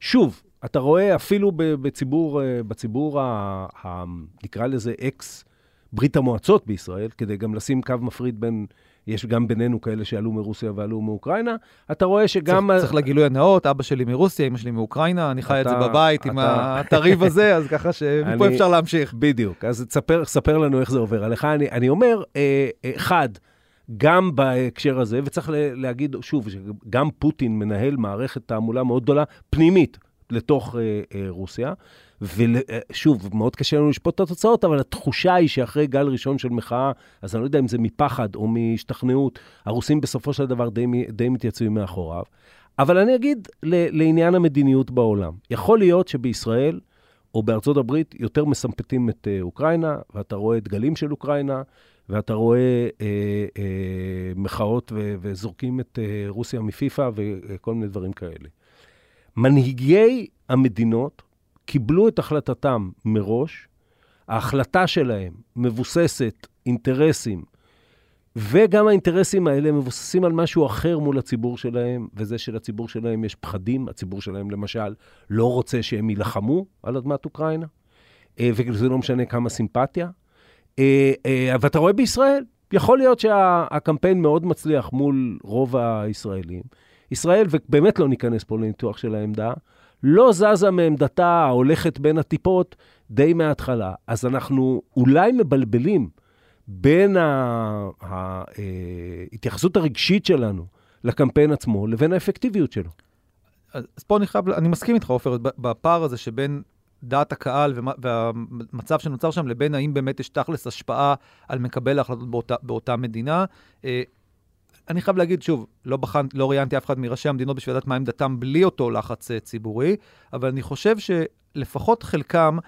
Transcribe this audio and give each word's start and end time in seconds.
שוב, 0.00 0.42
אתה 0.64 0.78
רואה 0.78 1.14
אפילו 1.14 1.52
בציבור, 1.56 2.42
אה, 2.42 2.62
בציבור, 2.68 3.20
ה, 3.20 3.24
ה, 3.84 4.04
נקרא 4.44 4.66
לזה 4.66 4.92
אקס 5.08 5.44
ברית 5.92 6.16
המועצות 6.16 6.66
בישראל, 6.66 7.08
כדי 7.18 7.36
גם 7.36 7.54
לשים 7.54 7.82
קו 7.82 7.94
מפריד 8.00 8.40
בין, 8.40 8.66
יש 9.06 9.26
גם 9.26 9.46
בינינו 9.48 9.80
כאלה 9.80 10.04
שעלו 10.04 10.32
מרוסיה 10.32 10.72
ועלו 10.74 11.00
מאוקראינה, 11.00 11.56
אתה 11.92 12.04
רואה 12.04 12.28
שגם... 12.28 12.70
צריך, 12.72 12.80
צריך 12.80 12.94
לגילוי 12.94 13.24
הנאות, 13.24 13.66
אבא 13.66 13.82
שלי 13.82 14.04
מרוסיה, 14.04 14.46
אמא 14.46 14.56
שלי 14.58 14.70
מאוקראינה, 14.70 15.30
אני 15.30 15.42
חי 15.42 15.60
את 15.60 15.68
זה 15.68 15.88
בבית 15.88 16.26
עם 16.26 16.38
אתה- 16.38 16.48
ה- 16.56 16.80
את 16.80 16.92
הריב 16.92 17.22
הזה, 17.22 17.56
אז 17.56 17.66
ככה 17.66 17.92
שמפה 17.92 18.44
אני- 18.46 18.54
אפשר 18.54 18.68
להמשיך. 18.68 19.14
בדיוק, 19.14 19.64
אז 19.64 19.86
תספר, 19.88 20.24
ספר 20.24 20.58
לנו 20.58 20.80
איך 20.80 20.90
זה 20.90 20.98
עובר 20.98 21.24
עליך. 21.24 21.44
אני, 21.44 21.70
אני 21.70 21.88
אומר, 21.88 22.22
אה, 22.36 22.68
אחד, 22.96 23.28
גם 23.96 24.36
בהקשר 24.36 25.00
הזה, 25.00 25.20
וצריך 25.24 25.50
להגיד 25.54 26.16
שוב, 26.20 26.48
שגם 26.50 27.08
פוטין 27.18 27.58
מנהל 27.58 27.96
מערכת 27.96 28.42
תעמולה 28.46 28.84
מאוד 28.84 29.02
גדולה, 29.02 29.24
פנימית, 29.50 29.98
לתוך 30.32 30.76
אה, 30.76 30.80
אה, 31.14 31.26
רוסיה. 31.28 31.72
ושוב, 32.20 33.36
מאוד 33.36 33.56
קשה 33.56 33.76
לנו 33.76 33.88
לשפוט 33.88 34.14
את 34.14 34.20
התוצאות, 34.20 34.64
אבל 34.64 34.80
התחושה 34.80 35.34
היא 35.34 35.48
שאחרי 35.48 35.86
גל 35.86 36.06
ראשון 36.08 36.38
של 36.38 36.48
מחאה, 36.48 36.92
אז 37.22 37.34
אני 37.34 37.40
לא 37.40 37.46
יודע 37.46 37.58
אם 37.58 37.68
זה 37.68 37.78
מפחד 37.78 38.34
או 38.34 38.46
מהשתכנעות, 38.46 39.38
הרוסים 39.64 40.00
בסופו 40.00 40.32
של 40.32 40.46
דבר 40.46 40.68
די, 40.68 40.86
די 41.08 41.28
מתייצבים 41.28 41.74
מאחוריו. 41.74 42.22
אבל 42.78 42.98
אני 42.98 43.14
אגיד 43.14 43.48
ל- 43.62 43.98
לעניין 44.02 44.34
המדיניות 44.34 44.90
בעולם. 44.90 45.32
יכול 45.50 45.78
להיות 45.78 46.08
שבישראל 46.08 46.80
או 47.34 47.42
בארצות 47.42 47.76
הברית 47.76 48.14
יותר 48.18 48.44
מסמפתים 48.44 49.08
את 49.08 49.28
אה, 49.30 49.38
אוקראינה, 49.40 49.96
ואתה 50.14 50.36
רואה 50.36 50.60
דגלים 50.60 50.96
של 50.96 51.10
אוקראינה, 51.10 51.62
ואתה 52.08 52.34
רואה 52.34 52.88
אה, 53.00 53.06
אה, 53.58 54.32
מחאות 54.36 54.92
ו- 54.94 55.14
וזורקים 55.20 55.80
את 55.80 55.98
אה, 56.02 56.24
רוסיה 56.28 56.60
מפיפ"א 56.60 57.10
וכל 57.14 57.74
מיני 57.74 57.86
דברים 57.86 58.12
כאלה. 58.12 58.48
מנהיגי 59.40 60.26
המדינות 60.48 61.22
קיבלו 61.64 62.08
את 62.08 62.18
החלטתם 62.18 62.90
מראש, 63.04 63.68
ההחלטה 64.28 64.86
שלהם 64.86 65.32
מבוססת 65.56 66.46
אינטרסים, 66.66 67.44
וגם 68.36 68.88
האינטרסים 68.88 69.46
האלה 69.46 69.72
מבוססים 69.72 70.24
על 70.24 70.32
משהו 70.32 70.66
אחר 70.66 70.98
מול 70.98 71.18
הציבור 71.18 71.58
שלהם, 71.58 72.08
וזה 72.14 72.38
שלציבור 72.38 72.88
שלהם 72.88 73.24
יש 73.24 73.34
פחדים. 73.34 73.88
הציבור 73.88 74.22
שלהם, 74.22 74.50
למשל, 74.50 74.94
לא 75.30 75.52
רוצה 75.52 75.82
שהם 75.82 76.10
יילחמו 76.10 76.66
על 76.82 76.96
אדמת 76.96 77.24
אוקראינה, 77.24 77.66
אה, 78.40 78.50
וזה 78.54 78.88
לא 78.88 78.98
משנה 78.98 79.24
כמה 79.24 79.48
סימפתיה. 79.48 80.10
אה, 80.78 81.12
אה, 81.26 81.54
ואתה 81.60 81.78
רואה 81.78 81.92
בישראל, 81.92 82.44
יכול 82.72 82.98
להיות 82.98 83.20
שהקמפיין 83.20 84.22
מאוד 84.22 84.46
מצליח 84.46 84.92
מול 84.92 85.38
רוב 85.42 85.76
הישראלים. 85.76 86.62
ישראל, 87.10 87.46
ובאמת 87.50 87.98
לא 87.98 88.08
ניכנס 88.08 88.44
פה 88.44 88.58
לניתוח 88.58 88.98
של 88.98 89.14
העמדה, 89.14 89.52
לא 90.02 90.32
זזה 90.32 90.70
מעמדתה 90.70 91.26
ההולכת 91.26 91.98
בין 91.98 92.18
הטיפות 92.18 92.76
די 93.10 93.34
מההתחלה. 93.34 93.94
אז 94.06 94.26
אנחנו 94.26 94.82
אולי 94.96 95.32
מבלבלים 95.32 96.08
בין 96.68 97.16
ההתייחסות 98.00 99.76
הרגשית 99.76 100.26
שלנו 100.26 100.66
לקמפיין 101.04 101.52
עצמו 101.52 101.86
לבין 101.86 102.12
האפקטיביות 102.12 102.72
שלו. 102.72 102.90
אז 103.74 104.04
פה 104.06 104.16
אני 104.16 104.26
חייב, 104.26 104.48
אני 104.48 104.68
מסכים 104.68 104.94
איתך, 104.94 105.10
עופר, 105.10 105.36
בפער 105.58 106.02
הזה 106.02 106.16
שבין 106.16 106.62
דעת 107.02 107.32
הקהל 107.32 107.74
והמצב 107.98 108.98
שנוצר 108.98 109.30
שם, 109.30 109.48
לבין 109.48 109.74
האם 109.74 109.94
באמת 109.94 110.20
יש 110.20 110.28
תכלס 110.28 110.66
השפעה 110.66 111.14
על 111.48 111.58
מקבל 111.58 111.98
ההחלטות 111.98 112.30
באותה, 112.30 112.54
באותה 112.62 112.96
מדינה. 112.96 113.44
אני 114.90 115.00
חייב 115.00 115.16
להגיד, 115.16 115.42
שוב, 115.42 115.66
לא, 115.84 115.96
בחן, 115.96 116.26
לא 116.34 116.50
ראיינתי 116.50 116.76
אף 116.76 116.86
אחד 116.86 116.98
מראשי 116.98 117.28
המדינות 117.28 117.56
בשביל 117.56 117.76
לדעת 117.76 117.86
מה 117.86 117.96
עמדתם 117.96 118.40
בלי 118.40 118.64
אותו 118.64 118.90
לחץ 118.90 119.30
אה, 119.30 119.40
ציבורי, 119.40 119.96
אבל 120.32 120.48
אני 120.48 120.62
חושב 120.62 120.96
שלפחות 120.98 122.02
חלקם 122.02 122.58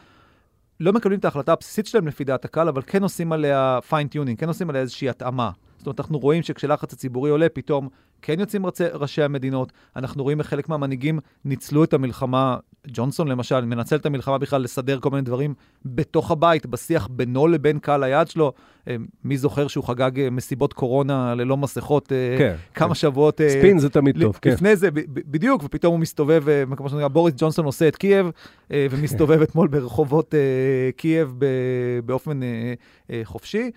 לא 0.81 0.93
מקבלים 0.93 1.19
את 1.19 1.25
ההחלטה 1.25 1.53
הבסיסית 1.53 1.87
שלהם 1.87 2.07
לפי 2.07 2.25
דעת 2.25 2.45
הקהל, 2.45 2.69
אבל 2.69 2.83
כן 2.87 3.03
עושים 3.03 3.33
עליה 3.33 3.79
fine-tuning, 3.89 4.39
כן 4.39 4.49
עושים 4.49 4.71
עליה 4.71 4.83
איזושהי 4.83 5.09
התאמה. 5.09 5.51
זאת 5.83 5.87
אומרת, 5.87 6.01
אנחנו 6.01 6.19
רואים 6.19 6.43
שכשלחץ 6.43 6.93
הציבורי 6.93 7.31
עולה, 7.31 7.49
פתאום 7.49 7.89
כן 8.23 8.41
יוצאים 8.41 8.67
רצי, 8.67 8.85
ראשי 8.93 9.23
המדינות. 9.23 9.73
אנחנו 9.97 10.23
רואים 10.23 10.39
איך 10.39 10.47
חלק 10.47 10.69
מהמנהיגים 10.69 11.19
ניצלו 11.45 11.85
את 11.85 11.95
המלחמה, 11.95 12.57
ג'ונסון 12.87 13.29
למשל, 13.29 13.65
מנצל 13.65 13.97
את 13.97 14.07
המלחמה 14.07 14.39
בכלל 14.39 14.63
לסדר 14.63 15.01
כל 15.01 15.11
מיני 15.11 15.23
דברים 15.23 15.55
בתוך 15.85 16.31
הבית, 16.31 16.67
בשיח 16.67 17.09
בינו 17.11 17.47
לבין 17.47 17.79
קהל 17.79 18.03
היעד 18.03 18.29
שלו. 18.29 18.53
אה, 18.89 18.97
מי 19.25 19.37
זוכר 19.37 19.69
שהוא 19.69 19.85
חגג 19.85 20.21
אה, 20.21 20.31
מסיבות 20.31 20.73
קורונה 20.73 21.35
ללא 21.35 21.57
מסכות 21.57 22.13
אה, 22.13 22.39
כן, 22.39 22.55
כמה 22.75 22.89
כן. 22.89 22.95
שבועות... 22.95 23.41
ספין 23.49 23.79
זה 23.79 23.91
תמיד 23.91 24.21
טוב, 24.21 24.39
כן. 24.43 24.51
לפני 24.51 24.77
זה, 24.77 24.89
בדיוק, 25.09 25.63
ופתאום 25.65 25.93
הוא 25.93 26.01
מסתובב, 26.01 26.45
כמו 26.77 26.89
שנקרא, 26.89 27.09
בוריס 27.09 27.35
ג'ונסון 27.39 27.65
עושה 27.65 27.89
את 27.89 27.97
קייב, 27.97 28.31
ומסתובב 28.71 29.43
אתמול 29.47 29.69
ברחובות 29.69 30.35
קייב 30.97 31.35
באופן 32.05 32.41
חופשי. 33.25 33.71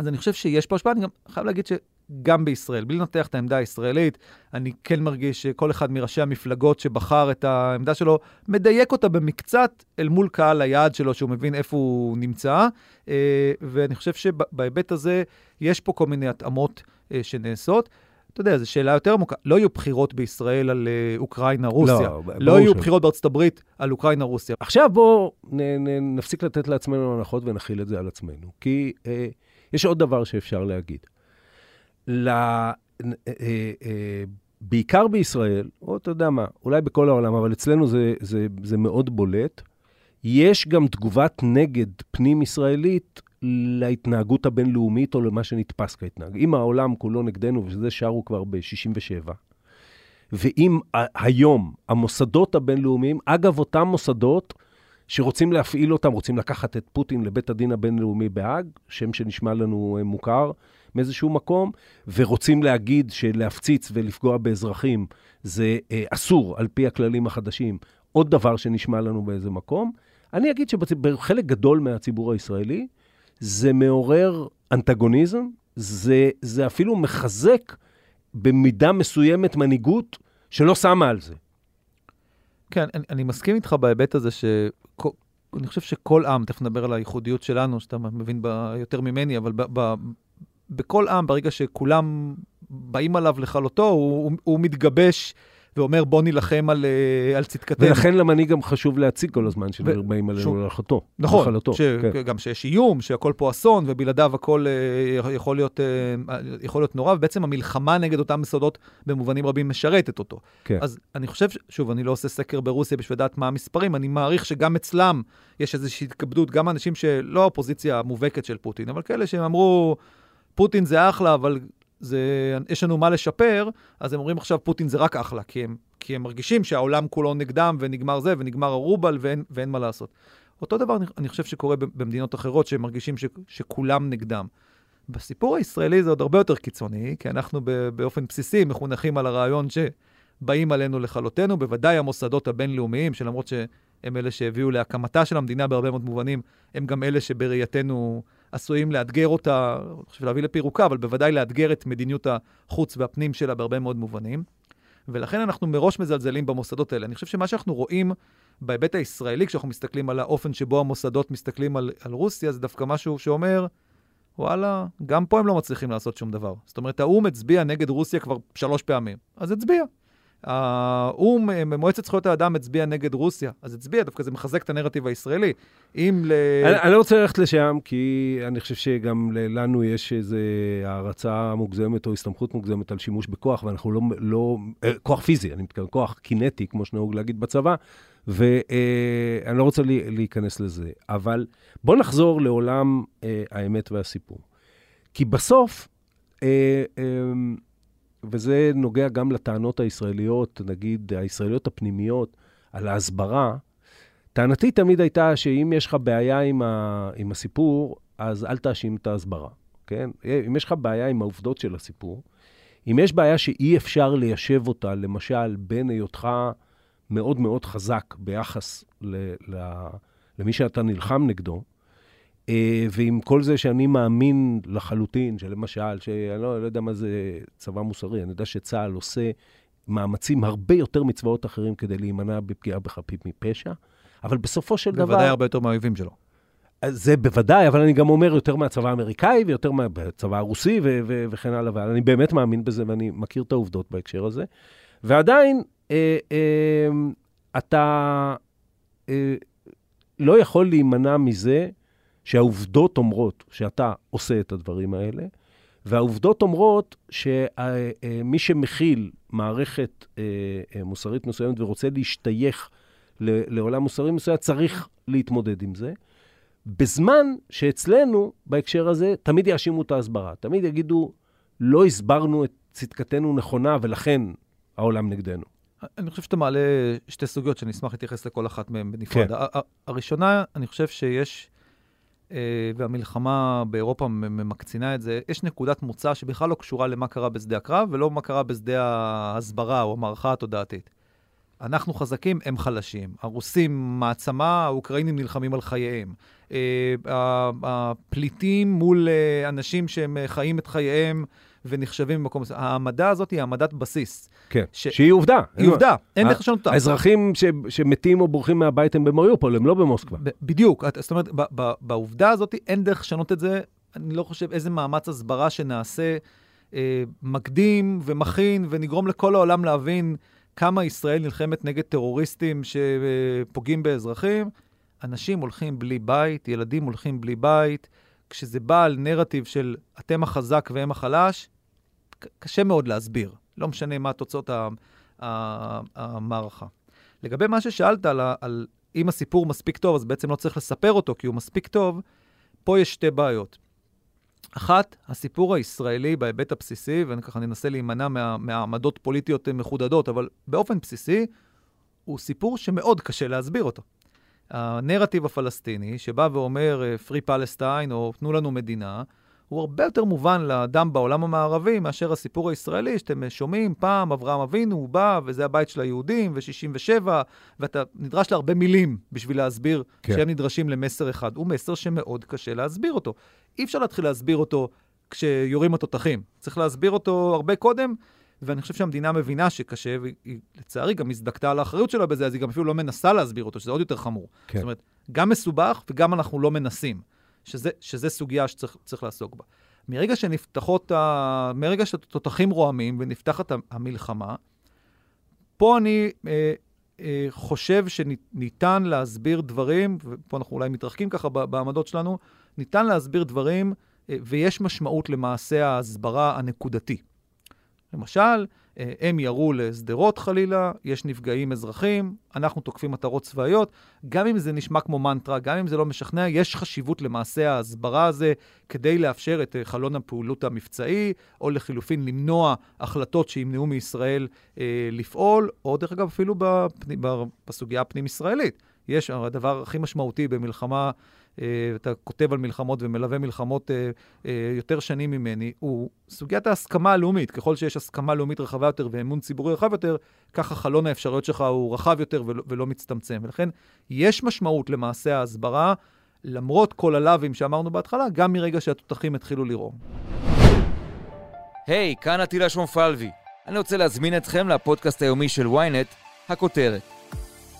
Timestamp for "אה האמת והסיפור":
193.24-194.38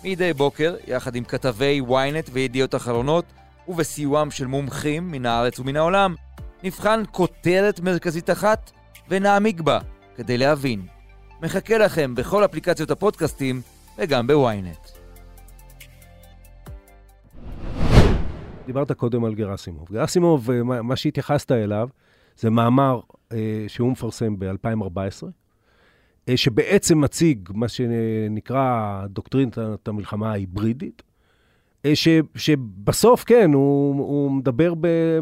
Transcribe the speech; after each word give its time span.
מדי 0.04 0.33
בוקר, 0.33 0.74
יחד 0.87 1.14
עם 1.14 1.24
כתבי 1.24 1.80
ynet 1.88 2.30
וידיעות 2.33 2.74
אחרונות, 2.74 3.24
ובסיועם 3.70 4.30
של 4.30 4.46
מומחים 4.46 5.11
מן 5.11 5.26
הארץ 5.26 5.59
ומן 5.59 5.76
העולם, 5.76 6.14
נבחן 6.64 7.02
כותרת 7.11 7.80
מרכזית 7.80 8.30
אחת 8.30 8.70
ונעמיק 9.09 9.61
בה 9.61 9.78
כדי 10.16 10.38
להבין. 10.38 10.83
מחכה 11.42 11.78
לכם 11.78 12.14
בכל 12.14 12.44
אפליקציות 12.44 12.90
הפודקאסטים 12.90 13.61
וגם 13.98 14.26
בוויינט. 14.26 14.88
דיברת 18.66 18.92
קודם 18.92 19.24
על 19.24 19.35
גרסימוב. 19.35 19.88
גרסימוב, 19.92 20.50
אה, 20.50 20.62
מה 20.62 20.96
שהתייחסת 20.96 21.52
אליו, 21.52 21.88
זה 22.37 22.50
מאמר 22.50 23.00
אה, 23.33 23.64
שהוא 23.68 23.92
מפרסם 23.92 24.38
ב-2014, 24.38 25.26
אה, 26.28 26.37
שבעצם 26.37 27.00
מציג 27.00 27.48
מה 27.54 27.68
שנקרא 27.68 29.02
דוקטרינת 29.06 29.59
המלחמה 29.88 30.30
ההיברידית, 30.33 31.02
ש, 31.95 32.09
שבסוף, 32.35 33.25
כן, 33.25 33.53
הוא, 33.53 33.95
הוא 33.99 34.31
מדבר 34.31 34.75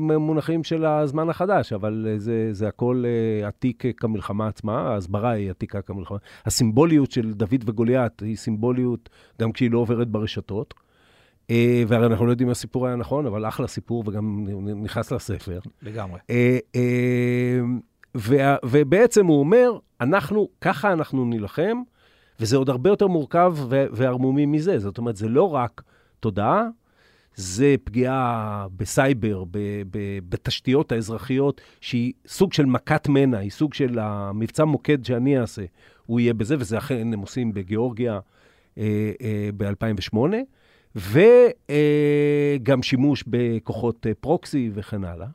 במונחים 0.07 0.65
של 0.65 0.85
הזמן 0.85 1.29
החדש, 1.29 1.73
אבל 1.73 2.15
זה, 2.17 2.49
זה 2.53 2.69
הכל 2.69 3.05
אה, 3.07 3.49
עתיק 3.49 3.85
כמלחמה 3.97 4.49
עצמה, 4.49 4.81
ההסברה 4.81 5.31
היא 5.31 5.51
עתיקה 5.51 5.83
כמלחמה. 5.83 6.19
הסימבוליות 6.47 7.11
של 7.11 7.33
דוד 7.33 7.65
וגוליית 7.67 8.21
היא 8.23 8.37
סימבוליות 8.37 9.09
גם 9.41 9.53
כשהיא 9.53 9.71
לא 9.71 9.79
עוברת 9.79 10.09
ברשתות. 10.09 10.75
אה, 11.51 11.83
והרי 11.89 12.07
אנחנו 12.07 12.27
לא 12.27 12.31
יודעים 12.31 12.49
אם 12.49 12.53
הסיפור 12.53 12.87
היה 12.87 12.97
נכון, 12.97 13.27
אבל 13.27 13.49
אחלה 13.49 13.67
סיפור 13.67 14.05
וגם 14.07 14.47
נכנס 14.83 15.13
לספר. 15.13 15.59
לגמרי. 15.83 16.19
ובעצם 18.65 19.27
הוא 19.27 19.41
אומר, 19.41 19.79
אנחנו, 20.01 20.49
ככה 20.61 20.93
אנחנו 20.93 21.25
נילחם, 21.25 21.83
וזה 22.41 22.57
עוד 22.57 22.71
הרבה 22.71 22.91
יותר 22.91 23.07
מורכב 23.07 23.57
וערמומי 23.69 24.47
מזה. 24.47 24.79
זאת 24.79 24.99
אומרת, 24.99 25.17
זה 25.17 25.29
לא 25.29 25.55
רק... 25.55 25.83
תודעה, 26.21 26.69
זה 27.35 27.75
פגיעה 27.85 28.67
בסייבר, 28.77 29.45
ב, 29.51 29.59
ב, 29.91 30.19
בתשתיות 30.29 30.93
האזרחיות, 30.93 31.61
שהיא 31.81 32.13
סוג 32.27 32.53
של 32.53 32.67
מכת 32.67 33.09
מנע, 33.09 33.39
היא 33.39 33.51
סוג 33.51 33.75
של 33.75 33.99
המבצע 33.99 34.65
מוקד 34.65 35.05
שאני 35.05 35.39
אעשה, 35.39 35.65
הוא 36.07 36.21
יהיה 36.21 36.35
בזה, 36.35 36.57
וזה 36.59 36.79
אכן 36.79 37.13
הם 37.13 37.21
עושים 37.21 37.55
בגיאורגיה 37.55 38.21
אה, 38.79 39.13
אה, 39.23 39.51
ב-2008. 39.57 40.19
וגם 40.97 42.83
שימוש 42.83 43.25
בכוחות 43.27 44.07
אה, 44.07 44.15
פרוקסי 44.15 44.71
וכן 44.75 45.05
הלאה. 45.05 45.27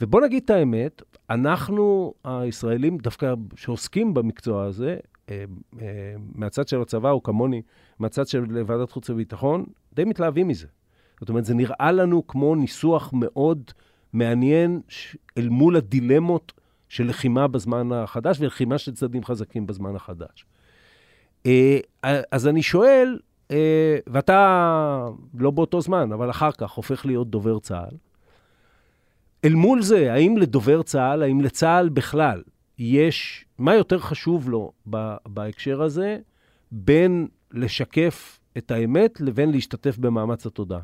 ובוא 0.00 0.20
נגיד 0.20 0.42
את 0.44 0.50
האמת, 0.50 1.02
אנחנו 1.30 2.14
הישראלים, 2.24 2.98
דווקא 2.98 3.34
שעוסקים 3.56 4.14
במקצוע 4.14 4.64
הזה, 4.64 4.96
אה, 5.30 5.44
אה, 5.80 6.14
מהצד 6.34 6.68
של 6.68 6.80
הצבא, 6.80 7.10
או 7.10 7.22
כמוני, 7.22 7.62
מהצד 7.98 8.26
של 8.26 8.44
ועדת 8.66 8.90
חוץ 8.90 9.10
וביטחון, 9.10 9.64
די 9.96 10.04
מתלהבים 10.04 10.48
מזה. 10.48 10.66
זאת 11.20 11.28
אומרת, 11.28 11.44
זה 11.44 11.54
נראה 11.54 11.92
לנו 11.92 12.26
כמו 12.26 12.54
ניסוח 12.54 13.12
מאוד 13.12 13.70
מעניין 14.12 14.80
אל 15.38 15.48
מול 15.48 15.76
הדילמות 15.76 16.52
של 16.88 17.06
לחימה 17.06 17.48
בזמן 17.48 17.92
החדש 17.92 18.40
ולחימה 18.40 18.78
של 18.78 18.94
צדדים 18.94 19.24
חזקים 19.24 19.66
בזמן 19.66 19.96
החדש. 19.96 20.46
אז 22.32 22.48
אני 22.48 22.62
שואל, 22.62 23.18
ואתה 24.06 25.06
לא 25.34 25.50
באותו 25.50 25.80
זמן, 25.80 26.12
אבל 26.12 26.30
אחר 26.30 26.52
כך 26.52 26.70
הופך 26.70 27.06
להיות 27.06 27.30
דובר 27.30 27.58
צה"ל, 27.58 27.96
אל 29.44 29.54
מול 29.54 29.82
זה, 29.82 30.12
האם 30.12 30.36
לדובר 30.36 30.82
צה"ל, 30.82 31.22
האם 31.22 31.40
לצה"ל 31.40 31.88
בכלל, 31.88 32.42
יש, 32.78 33.44
מה 33.58 33.74
יותר 33.74 33.98
חשוב 33.98 34.50
לו 34.50 34.72
בהקשר 35.26 35.82
הזה, 35.82 36.18
בין 36.72 37.28
לשקף 37.52 38.40
את 38.58 38.70
האמת 38.70 39.20
לבין 39.20 39.50
להשתתף 39.50 39.98
במאמץ 39.98 40.46
התודעה? 40.46 40.80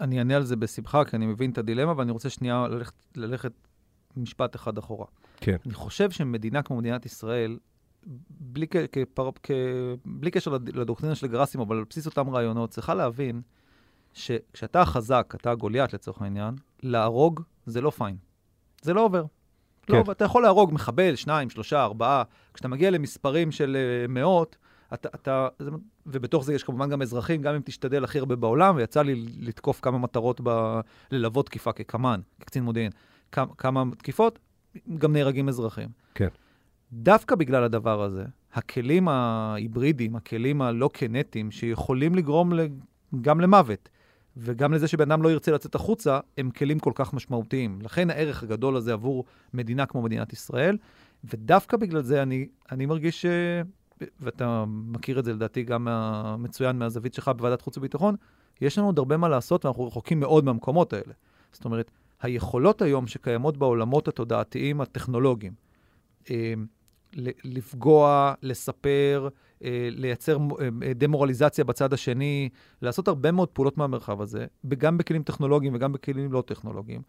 אני 0.00 0.18
אענה 0.18 0.36
על 0.36 0.44
זה 0.44 0.56
בשמחה, 0.56 1.04
כי 1.04 1.16
אני 1.16 1.26
מבין 1.26 1.50
את 1.50 1.58
הדילמה, 1.58 1.94
ואני 1.96 2.12
רוצה 2.12 2.30
שנייה 2.30 2.68
ללכת, 2.68 2.94
ללכת 3.16 3.52
משפט 4.16 4.56
אחד 4.56 4.78
אחורה. 4.78 5.06
כן. 5.36 5.56
אני 5.66 5.74
חושב 5.74 6.10
שמדינה 6.10 6.62
כמו 6.62 6.76
מדינת 6.76 7.06
ישראל, 7.06 7.58
בלי, 8.30 8.66
כפר, 8.66 9.30
כ, 9.42 9.50
בלי 10.04 10.30
קשר 10.30 10.50
לדוקטרינה 10.74 11.14
של 11.14 11.26
גרסים, 11.26 11.60
אבל 11.60 11.76
על 11.76 11.84
בסיס 11.90 12.06
אותם 12.06 12.30
רעיונות, 12.30 12.70
צריכה 12.70 12.94
להבין 12.94 13.42
שכשאתה 14.12 14.84
חזק, 14.84 15.34
אתה 15.36 15.54
גוליית 15.54 15.92
לצורך 15.94 16.22
העניין, 16.22 16.54
להרוג 16.82 17.40
זה 17.66 17.80
לא 17.80 17.90
פיין. 17.90 18.16
זה 18.82 18.94
לא 18.94 19.04
עובר. 19.04 19.24
כן. 19.82 20.02
לא, 20.06 20.12
אתה 20.12 20.24
יכול 20.24 20.42
להרוג 20.42 20.72
מחבל, 20.72 21.16
שניים, 21.16 21.50
שלושה, 21.50 21.82
ארבעה. 21.82 22.22
כשאתה 22.54 22.68
מגיע 22.68 22.90
למספרים 22.90 23.52
של 23.52 23.76
uh, 23.76 24.10
מאות, 24.10 24.56
אתה, 24.94 25.08
אתה, 25.14 25.48
ובתוך 26.06 26.44
זה 26.44 26.54
יש 26.54 26.62
כמובן 26.62 26.90
גם 26.90 27.02
אזרחים, 27.02 27.42
גם 27.42 27.54
אם 27.54 27.60
תשתדל 27.64 28.04
הכי 28.04 28.18
הרבה 28.18 28.36
בעולם, 28.36 28.76
ויצא 28.76 29.02
לי 29.02 29.26
לתקוף 29.40 29.80
כמה 29.80 29.98
מטרות, 29.98 30.40
ב, 30.44 30.80
ללוות 31.10 31.46
תקיפה 31.46 31.72
כקמ"ן, 31.72 32.20
כקצין 32.40 32.64
מודיעין. 32.64 32.92
כמה, 33.32 33.54
כמה 33.58 33.84
תקיפות, 33.98 34.38
גם 34.98 35.12
נהרגים 35.12 35.48
אזרחים. 35.48 35.88
כן. 36.14 36.28
דווקא 36.92 37.34
בגלל 37.34 37.64
הדבר 37.64 38.02
הזה, 38.02 38.24
הכלים 38.52 39.08
ההיברידיים, 39.08 40.16
הכלים 40.16 40.62
הלא 40.62 40.90
קנטיים, 40.92 41.50
שיכולים 41.50 42.14
לגרום 42.14 42.52
גם 43.20 43.40
למוות, 43.40 43.88
וגם 44.36 44.74
לזה 44.74 44.88
שבן 44.88 45.10
אדם 45.10 45.22
לא 45.22 45.28
ירצה 45.32 45.52
לצאת 45.52 45.74
החוצה, 45.74 46.20
הם 46.38 46.50
כלים 46.50 46.78
כל 46.78 46.92
כך 46.94 47.14
משמעותיים. 47.14 47.78
לכן 47.82 48.10
הערך 48.10 48.42
הגדול 48.42 48.76
הזה 48.76 48.92
עבור 48.92 49.24
מדינה 49.54 49.86
כמו 49.86 50.02
מדינת 50.02 50.32
ישראל, 50.32 50.78
ודווקא 51.24 51.76
בגלל 51.76 52.02
זה 52.02 52.22
אני, 52.22 52.48
אני 52.72 52.86
מרגיש, 52.86 53.22
ש... 53.22 53.26
ואתה 54.20 54.64
מכיר 54.66 55.18
את 55.18 55.24
זה 55.24 55.32
לדעתי 55.32 55.62
גם 55.62 55.88
מצוין 56.38 56.78
מהזווית 56.78 57.14
שלך 57.14 57.28
בוועדת 57.36 57.60
חוץ 57.60 57.76
וביטחון, 57.76 58.14
יש 58.60 58.78
לנו 58.78 58.86
עוד 58.86 58.98
הרבה 58.98 59.16
מה 59.16 59.28
לעשות 59.28 59.64
ואנחנו 59.64 59.86
רחוקים 59.86 60.20
מאוד 60.20 60.44
מהמקומות 60.44 60.92
האלה. 60.92 61.12
זאת 61.52 61.64
אומרת, 61.64 61.90
היכולות 62.22 62.82
היום 62.82 63.06
שקיימות 63.06 63.56
בעולמות 63.56 64.08
התודעתיים 64.08 64.80
הטכנולוגיים, 64.80 65.52
אה, 66.30 66.54
לפגוע, 67.44 68.34
לספר, 68.42 69.28
אה, 69.64 69.88
לייצר 69.90 70.38
אה, 70.60 70.94
דמורליזציה 70.94 71.64
בצד 71.64 71.92
השני, 71.92 72.48
לעשות 72.82 73.08
הרבה 73.08 73.32
מאוד 73.32 73.48
פעולות 73.48 73.78
מהמרחב 73.78 74.20
הזה, 74.20 74.46
גם 74.78 74.98
בכלים 74.98 75.22
טכנולוגיים 75.22 75.74
וגם 75.74 75.92
בכלים 75.92 76.32
לא 76.32 76.42
טכנולוגיים. 76.46 77.02